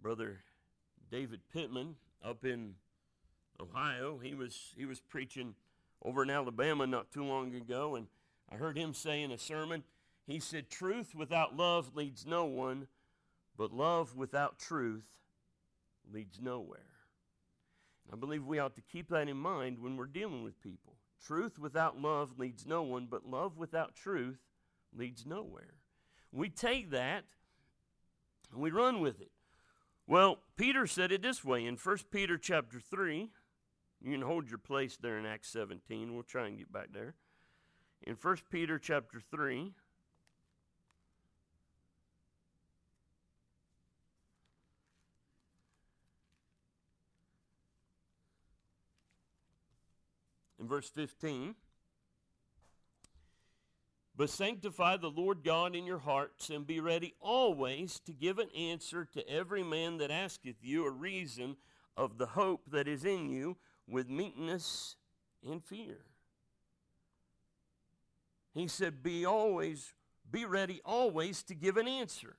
Brother 0.00 0.40
David 1.10 1.40
Pittman 1.52 1.96
up 2.22 2.44
in 2.44 2.74
Ohio, 3.60 4.18
he 4.22 4.34
was 4.34 4.74
he 4.76 4.84
was 4.84 5.00
preaching 5.00 5.54
over 6.02 6.22
in 6.22 6.30
Alabama 6.30 6.86
not 6.86 7.10
too 7.10 7.24
long 7.24 7.54
ago, 7.54 7.94
and 7.94 8.06
I 8.50 8.56
heard 8.56 8.76
him 8.76 8.92
say 8.92 9.22
in 9.22 9.30
a 9.30 9.38
sermon, 9.38 9.84
he 10.26 10.40
said, 10.40 10.70
Truth 10.70 11.14
without 11.14 11.56
love 11.56 11.94
leads 11.94 12.26
no 12.26 12.44
one, 12.44 12.88
but 13.56 13.72
love 13.72 14.16
without 14.16 14.58
truth 14.58 15.06
leads 16.12 16.40
nowhere. 16.40 16.80
I 18.12 18.16
believe 18.16 18.44
we 18.44 18.58
ought 18.58 18.74
to 18.76 18.82
keep 18.82 19.08
that 19.08 19.28
in 19.28 19.36
mind 19.36 19.78
when 19.78 19.96
we're 19.96 20.06
dealing 20.06 20.44
with 20.44 20.60
people. 20.60 20.94
Truth 21.24 21.58
without 21.58 21.98
love 21.98 22.38
leads 22.38 22.66
no 22.66 22.82
one, 22.82 23.06
but 23.10 23.26
love 23.26 23.56
without 23.56 23.94
truth 23.94 24.38
leads 24.94 25.24
nowhere. 25.24 25.74
We 26.34 26.48
take 26.48 26.90
that 26.90 27.24
and 28.52 28.60
we 28.60 28.72
run 28.72 29.00
with 29.00 29.20
it. 29.20 29.30
Well, 30.06 30.40
Peter 30.56 30.84
said 30.86 31.12
it 31.12 31.22
this 31.22 31.44
way 31.44 31.64
in 31.64 31.76
1 31.76 31.96
Peter 32.10 32.36
chapter 32.36 32.80
3. 32.80 33.30
You 34.02 34.12
can 34.12 34.20
hold 34.20 34.48
your 34.48 34.58
place 34.58 34.98
there 35.00 35.16
in 35.16 35.26
Acts 35.26 35.48
17. 35.50 36.12
We'll 36.12 36.24
try 36.24 36.48
and 36.48 36.58
get 36.58 36.72
back 36.72 36.88
there. 36.92 37.14
In 38.02 38.16
1 38.20 38.36
Peter 38.50 38.80
chapter 38.80 39.20
3, 39.20 39.72
in 50.58 50.68
verse 50.68 50.90
15, 50.90 51.54
but 54.16 54.30
sanctify 54.30 54.96
the 54.96 55.10
Lord 55.10 55.42
God 55.42 55.74
in 55.74 55.86
your 55.86 55.98
hearts, 55.98 56.50
and 56.50 56.66
be 56.66 56.80
ready 56.80 57.14
always 57.20 57.98
to 58.00 58.12
give 58.12 58.38
an 58.38 58.50
answer 58.56 59.04
to 59.12 59.28
every 59.28 59.62
man 59.62 59.98
that 59.98 60.10
asketh 60.10 60.56
you 60.62 60.86
a 60.86 60.90
reason 60.90 61.56
of 61.96 62.18
the 62.18 62.26
hope 62.26 62.70
that 62.70 62.86
is 62.86 63.04
in 63.04 63.28
you 63.28 63.56
with 63.88 64.08
meekness 64.08 64.96
and 65.44 65.62
fear. 65.64 65.98
He 68.52 68.68
said, 68.68 69.02
Be 69.02 69.24
always, 69.24 69.94
be 70.30 70.44
ready 70.44 70.80
always 70.84 71.42
to 71.44 71.54
give 71.54 71.76
an 71.76 71.88
answer. 71.88 72.36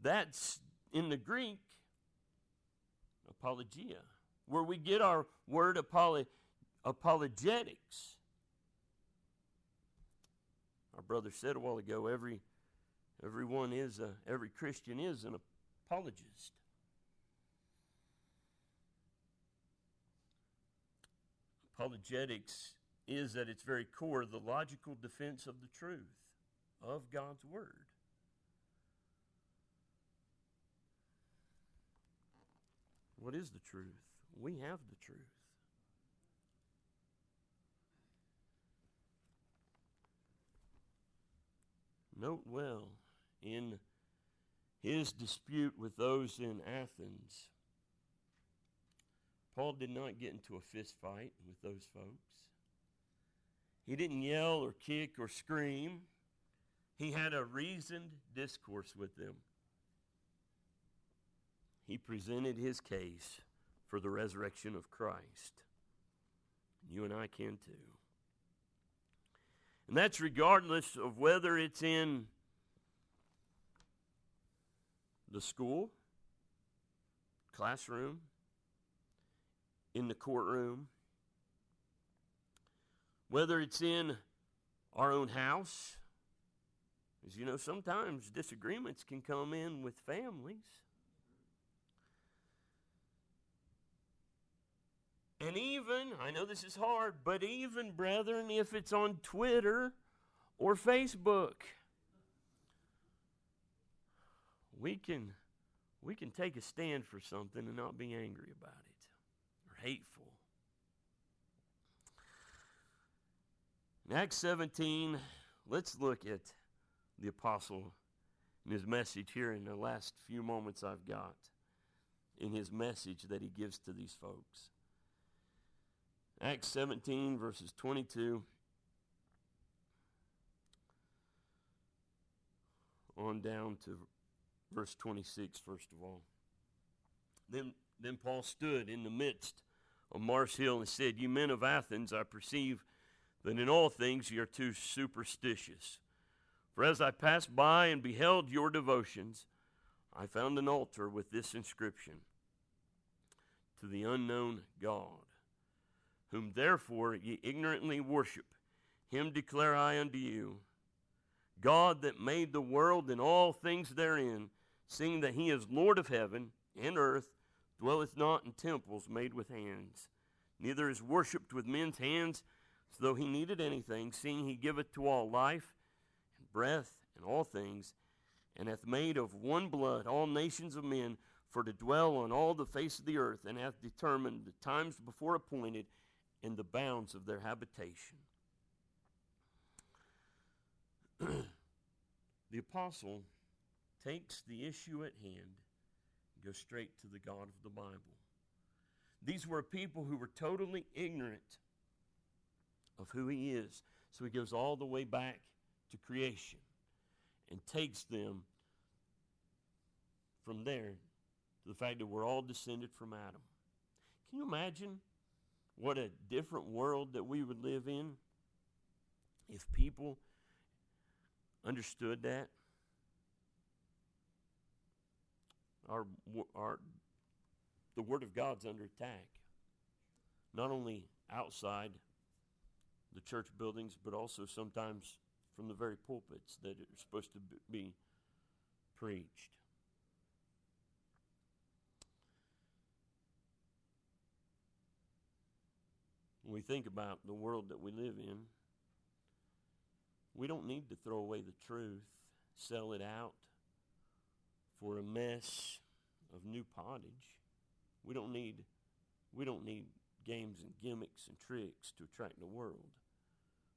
That's 0.00 0.60
in 0.92 1.10
the 1.10 1.16
Greek, 1.18 1.58
apologia, 3.28 3.98
where 4.46 4.62
we 4.62 4.78
get 4.78 5.02
our 5.02 5.26
word 5.46 5.76
apolo- 5.76 6.26
apologetics. 6.84 8.16
Brother 11.12 11.30
said 11.30 11.56
a 11.56 11.60
while 11.60 11.76
ago, 11.76 12.06
every 12.06 12.40
everyone 13.22 13.74
is 13.74 14.00
a, 14.00 14.12
every 14.26 14.48
Christian 14.48 14.98
is 14.98 15.24
an 15.24 15.38
apologist. 15.86 16.54
Apologetics 21.76 22.70
is 23.06 23.36
at 23.36 23.50
its 23.50 23.62
very 23.62 23.84
core 23.84 24.24
the 24.24 24.38
logical 24.38 24.96
defense 25.02 25.46
of 25.46 25.56
the 25.60 25.68
truth 25.78 26.16
of 26.82 27.02
God's 27.12 27.44
Word. 27.44 27.84
What 33.18 33.34
is 33.34 33.50
the 33.50 33.60
truth? 33.70 34.00
We 34.40 34.60
have 34.60 34.78
the 34.88 34.96
truth. 35.04 35.41
Note 42.22 42.42
well, 42.46 42.84
in 43.42 43.80
his 44.80 45.10
dispute 45.10 45.74
with 45.76 45.96
those 45.96 46.38
in 46.38 46.60
Athens, 46.60 47.48
Paul 49.56 49.72
did 49.72 49.90
not 49.90 50.20
get 50.20 50.30
into 50.30 50.54
a 50.54 50.60
fist 50.60 50.94
fight 51.02 51.32
with 51.44 51.60
those 51.64 51.88
folks. 51.92 52.28
He 53.88 53.96
didn't 53.96 54.22
yell 54.22 54.58
or 54.58 54.72
kick 54.86 55.18
or 55.18 55.26
scream. 55.26 56.02
He 56.96 57.10
had 57.10 57.34
a 57.34 57.42
reasoned 57.42 58.10
discourse 58.36 58.94
with 58.96 59.16
them. 59.16 59.34
He 61.88 61.98
presented 61.98 62.56
his 62.56 62.80
case 62.80 63.40
for 63.88 63.98
the 63.98 64.10
resurrection 64.10 64.76
of 64.76 64.92
Christ. 64.92 65.64
You 66.88 67.04
and 67.04 67.12
I 67.12 67.26
can 67.26 67.58
too. 67.66 67.72
And 69.88 69.96
that's 69.96 70.20
regardless 70.20 70.96
of 70.96 71.18
whether 71.18 71.58
it's 71.58 71.82
in 71.82 72.26
the 75.30 75.40
school, 75.40 75.90
classroom, 77.54 78.20
in 79.94 80.08
the 80.08 80.14
courtroom, 80.14 80.88
whether 83.28 83.60
it's 83.60 83.80
in 83.80 84.16
our 84.94 85.12
own 85.12 85.28
house. 85.28 85.96
As 87.26 87.36
you 87.36 87.44
know, 87.44 87.56
sometimes 87.56 88.30
disagreements 88.30 89.04
can 89.04 89.22
come 89.22 89.54
in 89.54 89.82
with 89.82 89.94
families. 90.06 90.81
And 95.52 95.60
even, 95.60 96.12
I 96.18 96.30
know 96.30 96.46
this 96.46 96.64
is 96.64 96.76
hard, 96.76 97.16
but 97.24 97.42
even, 97.42 97.90
brethren, 97.90 98.50
if 98.50 98.72
it's 98.72 98.90
on 98.90 99.18
Twitter 99.22 99.92
or 100.58 100.74
Facebook, 100.74 101.52
we 104.80 104.96
can 104.96 105.34
we 106.00 106.14
can 106.14 106.30
take 106.30 106.56
a 106.56 106.62
stand 106.62 107.04
for 107.04 107.20
something 107.20 107.66
and 107.66 107.76
not 107.76 107.98
be 107.98 108.14
angry 108.14 108.48
about 108.58 108.72
it 108.86 109.06
or 109.68 109.76
hateful. 109.86 110.32
In 114.08 114.16
Acts 114.16 114.38
17, 114.38 115.18
let's 115.68 115.98
look 116.00 116.24
at 116.24 116.40
the 117.18 117.28
apostle 117.28 117.92
in 118.64 118.72
his 118.72 118.86
message 118.86 119.32
here 119.34 119.52
in 119.52 119.66
the 119.66 119.76
last 119.76 120.14
few 120.26 120.42
moments 120.42 120.82
I've 120.82 121.06
got 121.06 121.36
in 122.38 122.54
his 122.54 122.72
message 122.72 123.24
that 123.28 123.42
he 123.42 123.50
gives 123.50 123.78
to 123.80 123.92
these 123.92 124.16
folks. 124.18 124.70
Acts 126.44 126.66
17, 126.68 127.38
verses 127.38 127.72
22 127.76 128.42
on 133.16 133.40
down 133.40 133.76
to 133.84 133.96
verse 134.74 134.96
26, 134.98 135.60
first 135.64 135.86
of 135.92 136.02
all. 136.02 136.22
Then, 137.48 137.74
then 138.00 138.18
Paul 138.22 138.42
stood 138.42 138.88
in 138.88 139.04
the 139.04 139.10
midst 139.10 139.62
of 140.10 140.20
Mars 140.20 140.56
Hill 140.56 140.78
and 140.78 140.88
said, 140.88 141.20
You 141.20 141.28
men 141.28 141.50
of 141.50 141.62
Athens, 141.62 142.12
I 142.12 142.24
perceive 142.24 142.84
that 143.44 143.60
in 143.60 143.68
all 143.68 143.88
things 143.88 144.32
you 144.32 144.42
are 144.42 144.46
too 144.46 144.72
superstitious. 144.72 146.00
For 146.74 146.82
as 146.82 147.00
I 147.00 147.12
passed 147.12 147.54
by 147.54 147.86
and 147.86 148.02
beheld 148.02 148.48
your 148.48 148.68
devotions, 148.68 149.46
I 150.12 150.26
found 150.26 150.58
an 150.58 150.68
altar 150.68 151.08
with 151.08 151.30
this 151.30 151.54
inscription 151.54 152.14
To 153.80 153.86
the 153.86 154.02
unknown 154.02 154.62
God, 154.82 155.31
whom 156.32 156.52
therefore 156.54 157.14
ye 157.14 157.38
ignorantly 157.42 158.00
worship, 158.00 158.46
him 159.10 159.30
declare 159.30 159.76
I 159.76 160.00
unto 160.00 160.18
you. 160.18 160.56
God 161.60 162.02
that 162.02 162.18
made 162.18 162.52
the 162.52 162.60
world 162.60 163.10
and 163.10 163.20
all 163.20 163.52
things 163.52 163.90
therein, 163.90 164.48
seeing 164.88 165.20
that 165.20 165.34
he 165.34 165.50
is 165.50 165.70
Lord 165.70 165.98
of 165.98 166.08
heaven 166.08 166.50
and 166.80 166.98
earth, 166.98 167.28
dwelleth 167.78 168.16
not 168.16 168.44
in 168.44 168.52
temples 168.52 169.08
made 169.08 169.34
with 169.34 169.48
hands, 169.48 170.08
neither 170.58 170.88
is 170.88 171.02
worshipped 171.02 171.52
with 171.52 171.66
men's 171.66 171.98
hands, 171.98 172.42
as 172.90 172.98
though 172.98 173.14
he 173.14 173.26
needed 173.26 173.60
anything, 173.60 174.10
seeing 174.10 174.46
he 174.46 174.54
giveth 174.54 174.92
to 174.94 175.06
all 175.06 175.30
life 175.30 175.76
and 176.38 176.50
breath 176.52 176.94
and 177.16 177.24
all 177.26 177.44
things, 177.44 177.94
and 178.56 178.68
hath 178.68 178.86
made 178.86 179.16
of 179.16 179.34
one 179.34 179.68
blood 179.68 180.06
all 180.06 180.26
nations 180.26 180.76
of 180.76 180.84
men 180.84 181.16
for 181.50 181.62
to 181.62 181.72
dwell 181.72 182.16
on 182.16 182.32
all 182.32 182.54
the 182.54 182.64
face 182.64 182.98
of 182.98 183.04
the 183.04 183.18
earth, 183.18 183.44
and 183.46 183.58
hath 183.58 183.80
determined 183.82 184.42
the 184.46 184.52
times 184.64 184.96
before 184.96 185.34
appointed 185.34 185.86
and 186.42 186.56
the 186.56 186.64
bounds 186.64 187.14
of 187.14 187.26
their 187.26 187.40
habitation. 187.40 188.16
the 191.20 192.58
apostle 192.58 193.22
takes 194.04 194.42
the 194.48 194.66
issue 194.66 195.04
at 195.04 195.12
hand 195.22 195.56
and 196.34 196.44
goes 196.44 196.58
straight 196.58 196.90
to 197.00 197.06
the 197.06 197.18
God 197.18 197.48
of 197.48 197.62
the 197.62 197.70
Bible. 197.70 198.00
These 199.24 199.46
were 199.46 199.62
people 199.62 200.04
who 200.04 200.16
were 200.16 200.30
totally 200.38 200.84
ignorant 200.94 201.58
of 202.98 203.08
who 203.10 203.28
he 203.28 203.52
is. 203.52 203.82
So 204.10 204.24
he 204.24 204.30
goes 204.30 204.52
all 204.52 204.76
the 204.76 204.84
way 204.84 205.04
back 205.04 205.40
to 205.92 205.96
creation 205.96 206.58
and 207.50 207.60
takes 207.66 208.04
them 208.04 208.42
from 210.44 210.64
there 210.64 210.94
to 211.62 211.68
the 211.68 211.74
fact 211.74 212.00
that 212.00 212.06
we're 212.06 212.26
all 212.26 212.42
descended 212.42 212.90
from 212.92 213.12
Adam. 213.12 213.40
Can 214.28 214.38
you 214.38 214.44
imagine 214.44 214.98
what 215.76 215.98
a 215.98 216.10
different 216.30 216.66
world 216.66 217.14
that 217.14 217.24
we 217.24 217.42
would 217.42 217.62
live 217.62 217.88
in 217.88 218.12
if 219.48 219.70
people 219.72 220.18
understood 221.66 222.22
that? 222.22 222.48
Our, 225.88 226.06
our, 226.54 226.78
the 227.96 228.02
Word 228.02 228.22
of 228.22 228.34
God's 228.34 228.64
under 228.64 228.84
attack. 228.84 229.26
Not 230.54 230.70
only 230.70 231.04
outside 231.30 231.92
the 233.14 233.20
church 233.20 233.48
buildings, 233.58 233.96
but 234.02 234.14
also 234.14 234.46
sometimes 234.46 235.18
from 235.56 235.68
the 235.68 235.74
very 235.74 235.96
pulpits 235.96 236.56
that 236.62 236.70
are 236.70 236.96
supposed 236.96 237.32
to 237.32 237.38
be 237.70 237.94
preached. 238.98 239.50
We 246.52 246.60
think 246.60 246.86
about 246.86 247.20
the 247.26 247.34
world 247.34 247.70
that 247.70 247.80
we 247.80 247.90
live 247.90 248.14
in, 248.18 248.38
we 250.34 250.46
don't 250.46 250.66
need 250.66 250.88
to 250.88 250.96
throw 250.96 251.18
away 251.18 251.40
the 251.40 251.52
truth, 251.66 252.02
sell 252.56 252.92
it 252.92 253.02
out 253.02 253.32
for 254.80 254.98
a 254.98 255.02
mess 255.02 255.78
of 256.34 256.44
new 256.44 256.64
pottage. 256.76 257.36
We 258.04 258.14
don't 258.14 258.32
need 258.32 258.56
we 259.34 259.44
don't 259.44 259.64
need 259.64 259.86
games 260.26 260.60
and 260.60 260.72
gimmicks 260.82 261.26
and 261.26 261.36
tricks 261.38 261.92
to 261.96 262.04
attract 262.04 262.38
the 262.38 262.46
world. 262.46 262.84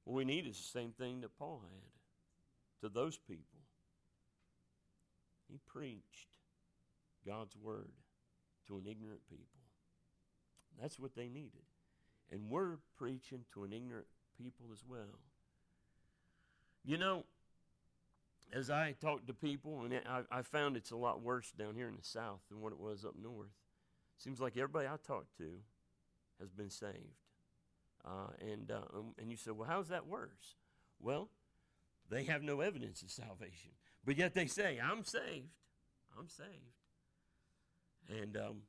What 0.03 0.15
we 0.15 0.25
need 0.25 0.45
is 0.45 0.57
the 0.57 0.79
same 0.79 0.91
thing 0.91 1.21
that 1.21 1.37
Paul 1.37 1.61
had 1.63 2.81
to 2.81 2.93
those 2.93 3.17
people. 3.17 3.61
He 5.49 5.59
preached 5.65 6.37
God's 7.25 7.55
word 7.55 7.91
to 8.67 8.77
an 8.77 8.85
ignorant 8.89 9.21
people. 9.29 9.45
That's 10.81 10.99
what 10.99 11.15
they 11.15 11.29
needed. 11.29 11.63
And 12.31 12.49
we're 12.49 12.77
preaching 12.97 13.45
to 13.53 13.63
an 13.63 13.73
ignorant 13.73 14.07
people 14.37 14.65
as 14.71 14.83
well. 14.87 15.19
You 16.83 16.97
know, 16.97 17.25
as 18.53 18.69
I 18.69 18.95
talk 19.01 19.25
to 19.27 19.33
people, 19.33 19.81
and 19.83 19.93
I, 20.07 20.21
I 20.31 20.41
found 20.41 20.77
it's 20.77 20.91
a 20.91 20.95
lot 20.95 21.21
worse 21.21 21.51
down 21.51 21.75
here 21.75 21.87
in 21.87 21.95
the 21.95 22.03
South 22.03 22.41
than 22.49 22.61
what 22.61 22.73
it 22.73 22.79
was 22.79 23.05
up 23.05 23.15
north. 23.21 23.49
Seems 24.17 24.39
like 24.39 24.55
everybody 24.55 24.87
I 24.87 24.95
talk 25.05 25.25
to 25.37 25.49
has 26.39 26.51
been 26.51 26.69
saved. 26.69 27.19
Uh, 28.05 28.29
and, 28.39 28.71
uh, 28.71 28.81
um, 28.97 29.13
and 29.19 29.31
you 29.31 29.37
say, 29.37 29.51
well, 29.51 29.67
how's 29.67 29.87
that 29.89 30.07
worse? 30.07 30.55
Well, 31.01 31.29
they 32.09 32.23
have 32.25 32.43
no 32.43 32.61
evidence 32.61 33.01
of 33.01 33.09
salvation. 33.09 33.71
But 34.05 34.17
yet 34.17 34.35
they 34.35 34.45
say, 34.45 34.79
I'm 34.81 35.03
saved. 35.03 35.49
I'm 36.17 36.29
saved. 36.29 36.49
And 38.07 38.37
um, 38.37 38.61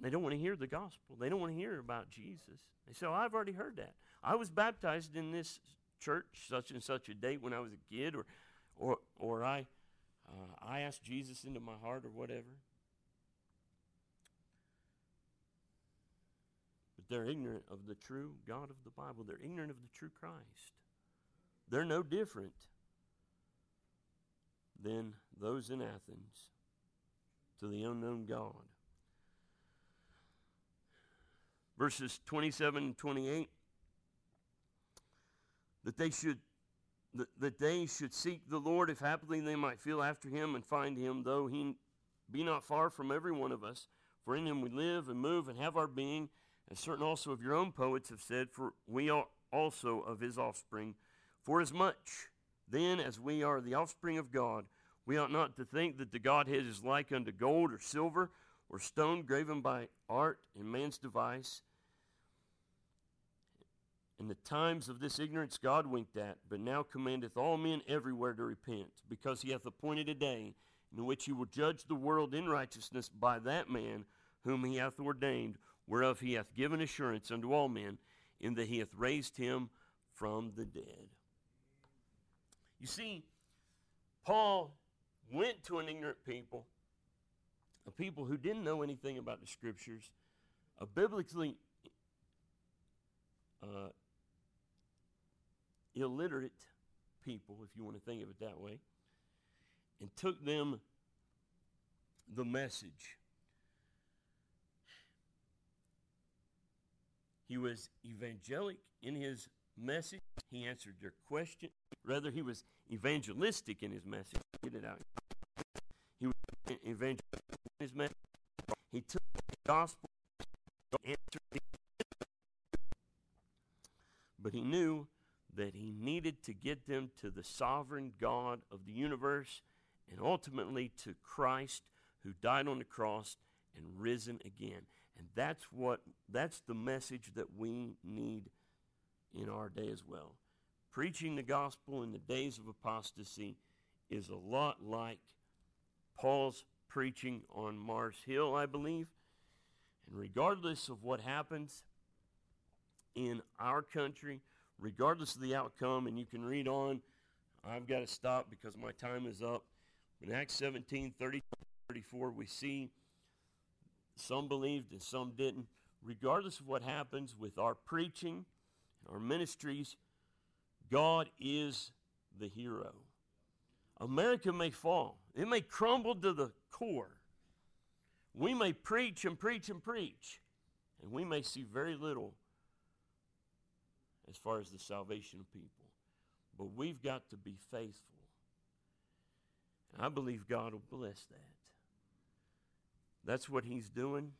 they 0.00 0.10
don't 0.10 0.22
want 0.22 0.34
to 0.34 0.40
hear 0.40 0.56
the 0.56 0.66
gospel. 0.66 1.16
They 1.18 1.28
don't 1.28 1.40
want 1.40 1.52
to 1.52 1.58
hear 1.58 1.78
about 1.78 2.10
Jesus. 2.10 2.60
They 2.86 2.92
say, 2.92 3.06
oh, 3.06 3.12
I've 3.12 3.34
already 3.34 3.52
heard 3.52 3.76
that. 3.76 3.94
I 4.22 4.34
was 4.34 4.50
baptized 4.50 5.16
in 5.16 5.32
this 5.32 5.60
church 6.00 6.46
such 6.48 6.70
and 6.70 6.82
such 6.82 7.08
a 7.08 7.14
date 7.14 7.42
when 7.42 7.54
I 7.54 7.60
was 7.60 7.72
a 7.72 7.94
kid, 7.94 8.14
or, 8.14 8.26
or, 8.76 8.98
or 9.18 9.44
I, 9.44 9.66
uh, 10.28 10.54
I 10.62 10.80
asked 10.80 11.02
Jesus 11.02 11.44
into 11.44 11.60
my 11.60 11.76
heart, 11.82 12.04
or 12.04 12.10
whatever. 12.10 12.60
But 16.96 17.08
they're 17.08 17.24
ignorant 17.24 17.64
of 17.70 17.86
the 17.86 17.94
true 17.94 18.32
God 18.46 18.70
of 18.70 18.76
the 18.84 18.90
Bible. 18.90 19.24
They're 19.26 19.42
ignorant 19.42 19.70
of 19.70 19.80
the 19.80 19.88
true 19.94 20.10
Christ. 20.18 20.72
They're 21.70 21.84
no 21.84 22.02
different 22.02 22.52
than 24.80 25.14
those 25.40 25.70
in 25.70 25.80
Athens 25.80 26.50
to 27.60 27.66
the 27.66 27.82
unknown 27.84 28.26
God. 28.26 28.52
Verses 31.78 32.20
27 32.26 32.82
and 32.82 32.96
28 32.96 33.50
that 35.84 35.96
they 35.96 36.10
should 36.10 36.38
that, 37.40 37.58
they 37.58 37.86
should 37.86 38.12
seek 38.12 38.48
the 38.50 38.58
Lord 38.58 38.90
if 38.90 38.98
happily 38.98 39.40
they 39.40 39.56
might 39.56 39.80
feel 39.80 40.02
after 40.02 40.28
him 40.28 40.54
and 40.54 40.64
find 40.64 40.98
him, 40.98 41.22
though 41.22 41.46
he 41.46 41.74
be 42.30 42.42
not 42.42 42.64
far 42.64 42.90
from 42.90 43.10
every 43.10 43.32
one 43.32 43.52
of 43.52 43.64
us. 43.64 43.88
For 44.24 44.36
in 44.36 44.46
him 44.46 44.60
we 44.60 44.68
live 44.68 45.08
and 45.08 45.18
move 45.18 45.48
and 45.48 45.58
have 45.58 45.76
our 45.76 45.86
being, 45.86 46.28
as 46.70 46.78
certain 46.78 47.04
also 47.04 47.30
of 47.30 47.40
your 47.40 47.54
own 47.54 47.72
poets 47.72 48.10
have 48.10 48.20
said, 48.20 48.50
for 48.50 48.74
we 48.86 49.08
are 49.08 49.26
also 49.52 50.00
of 50.00 50.20
his 50.20 50.36
offspring. 50.36 50.94
For 51.42 51.60
as 51.60 51.72
much 51.72 52.28
then 52.68 52.98
as 52.98 53.20
we 53.20 53.42
are 53.42 53.60
the 53.60 53.74
offspring 53.74 54.18
of 54.18 54.32
God, 54.32 54.66
we 55.06 55.16
ought 55.16 55.30
not 55.30 55.56
to 55.56 55.64
think 55.64 55.98
that 55.98 56.10
the 56.10 56.18
Godhead 56.18 56.66
is 56.66 56.84
like 56.84 57.12
unto 57.12 57.30
gold 57.30 57.72
or 57.72 57.78
silver 57.78 58.32
or 58.68 58.80
stone 58.80 59.22
graven 59.22 59.60
by 59.60 59.88
art 60.08 60.40
and 60.58 60.70
man's 60.70 60.98
device. 60.98 61.62
In 64.18 64.28
the 64.28 64.34
times 64.34 64.88
of 64.88 64.98
this 64.98 65.18
ignorance 65.18 65.58
God 65.58 65.86
winked 65.86 66.16
at, 66.16 66.38
but 66.48 66.60
now 66.60 66.82
commandeth 66.82 67.36
all 67.36 67.56
men 67.56 67.82
everywhere 67.86 68.32
to 68.32 68.42
repent, 68.42 68.90
because 69.08 69.42
he 69.42 69.50
hath 69.50 69.66
appointed 69.66 70.08
a 70.08 70.14
day 70.14 70.54
in 70.96 71.04
which 71.04 71.26
he 71.26 71.32
will 71.32 71.46
judge 71.46 71.84
the 71.84 71.94
world 71.94 72.34
in 72.34 72.48
righteousness 72.48 73.08
by 73.08 73.38
that 73.40 73.68
man 73.68 74.04
whom 74.44 74.64
he 74.64 74.76
hath 74.76 74.98
ordained, 74.98 75.58
whereof 75.86 76.20
he 76.20 76.32
hath 76.32 76.54
given 76.54 76.80
assurance 76.80 77.30
unto 77.30 77.52
all 77.52 77.68
men, 77.68 77.98
in 78.40 78.54
that 78.54 78.68
he 78.68 78.78
hath 78.78 78.94
raised 78.96 79.36
him 79.36 79.68
from 80.14 80.52
the 80.56 80.64
dead. 80.64 81.08
You 82.80 82.86
see, 82.86 83.24
Paul 84.24 84.74
went 85.30 85.62
to 85.64 85.78
an 85.78 85.88
ignorant 85.88 86.24
people, 86.24 86.66
a 87.86 87.90
people 87.90 88.24
who 88.24 88.36
didn't 88.36 88.64
know 88.64 88.82
anything 88.82 89.18
about 89.18 89.40
the 89.40 89.46
scriptures, 89.46 90.10
a 90.78 90.86
biblically 90.86 91.56
uh, 93.62 93.88
illiterate 95.96 96.52
people, 97.24 97.56
if 97.64 97.76
you 97.76 97.84
want 97.84 97.96
to 97.96 98.02
think 98.02 98.22
of 98.22 98.28
it 98.28 98.38
that 98.40 98.60
way, 98.60 98.78
and 100.00 100.14
took 100.16 100.44
them 100.44 100.80
the 102.34 102.44
message. 102.44 103.16
He 107.48 107.56
was 107.56 107.88
evangelic 108.04 108.78
in 109.02 109.14
his 109.14 109.48
message. 109.78 110.20
He 110.50 110.64
answered 110.64 110.94
their 111.00 111.12
question. 111.28 111.70
Rather, 112.04 112.30
he 112.30 112.42
was 112.42 112.64
evangelistic 112.92 113.82
in 113.82 113.92
his 113.92 114.04
message. 114.04 114.40
Get 114.62 114.74
it 114.74 114.84
out. 114.84 115.00
He 116.20 116.26
was 116.26 116.34
evangelistic 116.84 117.22
in 117.78 117.84
his 117.84 117.94
message. 117.94 118.16
He 118.92 119.00
took 119.00 119.22
the 119.48 119.56
gospel, 119.66 120.10
answered, 121.04 121.60
but 124.42 124.52
he 124.52 124.60
knew 124.60 125.06
that 125.56 125.74
he 125.74 125.92
needed 125.98 126.42
to 126.44 126.54
get 126.54 126.86
them 126.86 127.10
to 127.20 127.30
the 127.30 127.44
sovereign 127.44 128.12
God 128.20 128.60
of 128.70 128.86
the 128.86 128.92
universe 128.92 129.62
and 130.10 130.20
ultimately 130.20 130.92
to 131.02 131.14
Christ 131.22 131.82
who 132.22 132.32
died 132.42 132.68
on 132.68 132.78
the 132.78 132.84
cross 132.84 133.36
and 133.76 133.86
risen 133.98 134.38
again. 134.44 134.82
And 135.18 135.28
that's 135.34 135.64
what 135.72 136.00
that's 136.30 136.60
the 136.60 136.74
message 136.74 137.32
that 137.34 137.56
we 137.56 137.96
need 138.04 138.50
in 139.34 139.48
our 139.48 139.68
day 139.68 139.88
as 139.92 140.02
well. 140.06 140.34
Preaching 140.92 141.36
the 141.36 141.42
gospel 141.42 142.02
in 142.02 142.12
the 142.12 142.18
days 142.18 142.58
of 142.58 142.68
apostasy 142.68 143.56
is 144.10 144.28
a 144.28 144.36
lot 144.36 144.76
like 144.82 145.18
Paul's 146.18 146.64
preaching 146.88 147.42
on 147.54 147.76
Mars 147.76 148.16
Hill, 148.26 148.54
I 148.54 148.66
believe. 148.66 149.08
And 150.08 150.18
regardless 150.18 150.88
of 150.88 151.02
what 151.02 151.20
happens 151.20 151.82
in 153.14 153.42
our 153.58 153.82
country, 153.82 154.40
regardless 154.80 155.34
of 155.34 155.40
the 155.40 155.54
outcome, 155.54 156.06
and 156.06 156.18
you 156.18 156.24
can 156.24 156.44
read 156.44 156.68
on. 156.68 157.00
I've 157.64 157.86
got 157.86 158.00
to 158.00 158.06
stop 158.06 158.46
because 158.50 158.76
my 158.76 158.92
time 158.92 159.26
is 159.26 159.42
up. 159.42 159.64
In 160.22 160.32
Acts 160.32 160.54
17 160.54 161.14
30, 161.18 161.42
34, 161.88 162.30
we 162.30 162.46
see 162.46 162.90
some 164.14 164.48
believed 164.48 164.92
and 164.92 165.02
some 165.02 165.32
didn't. 165.36 165.66
Regardless 166.02 166.60
of 166.60 166.68
what 166.68 166.82
happens 166.82 167.34
with 167.38 167.58
our 167.58 167.74
preaching, 167.74 168.44
our 169.10 169.18
ministries, 169.18 169.96
God 170.90 171.28
is 171.40 171.90
the 172.38 172.48
hero. 172.48 172.92
America 174.00 174.52
may 174.52 174.70
fall, 174.70 175.18
it 175.34 175.48
may 175.48 175.60
crumble 175.60 176.14
to 176.16 176.32
the 176.32 176.52
core. 176.70 177.16
We 178.34 178.52
may 178.52 178.74
preach 178.74 179.24
and 179.24 179.38
preach 179.38 179.70
and 179.70 179.82
preach, 179.82 180.42
and 181.02 181.10
we 181.10 181.24
may 181.24 181.40
see 181.42 181.62
very 181.62 181.96
little 181.96 182.34
as 184.28 184.36
far 184.36 184.58
as 184.58 184.70
the 184.70 184.78
salvation 184.78 185.40
of 185.40 185.50
people. 185.52 185.84
But 186.58 186.74
we've 186.74 187.02
got 187.02 187.28
to 187.30 187.36
be 187.36 187.56
faithful. 187.70 188.14
I 189.98 190.08
believe 190.08 190.48
God 190.48 190.72
will 190.72 190.82
bless 190.90 191.24
that. 191.30 191.56
That's 193.24 193.48
what 193.48 193.64
He's 193.64 193.88
doing 193.88 194.32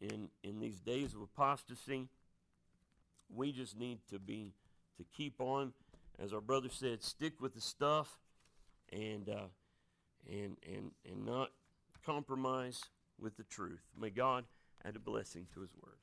in, 0.00 0.28
in 0.42 0.60
these 0.60 0.80
days 0.80 1.14
of 1.14 1.22
apostasy. 1.22 2.08
We 3.34 3.52
just 3.52 3.78
need 3.78 4.00
to 4.10 4.18
be 4.18 4.54
to 4.96 5.04
keep 5.16 5.40
on, 5.40 5.72
as 6.18 6.32
our 6.32 6.40
brother 6.40 6.68
said, 6.70 7.02
stick 7.02 7.40
with 7.40 7.54
the 7.54 7.60
stuff 7.60 8.18
and 8.92 9.28
uh, 9.28 9.48
and 10.28 10.56
and 10.66 10.92
and 11.10 11.26
not 11.26 11.50
compromise 12.04 12.82
with 13.20 13.36
the 13.36 13.44
truth. 13.44 13.82
May 13.98 14.10
God 14.10 14.44
add 14.84 14.96
a 14.96 15.00
blessing 15.00 15.46
to 15.54 15.60
His 15.60 15.70
word. 15.74 15.98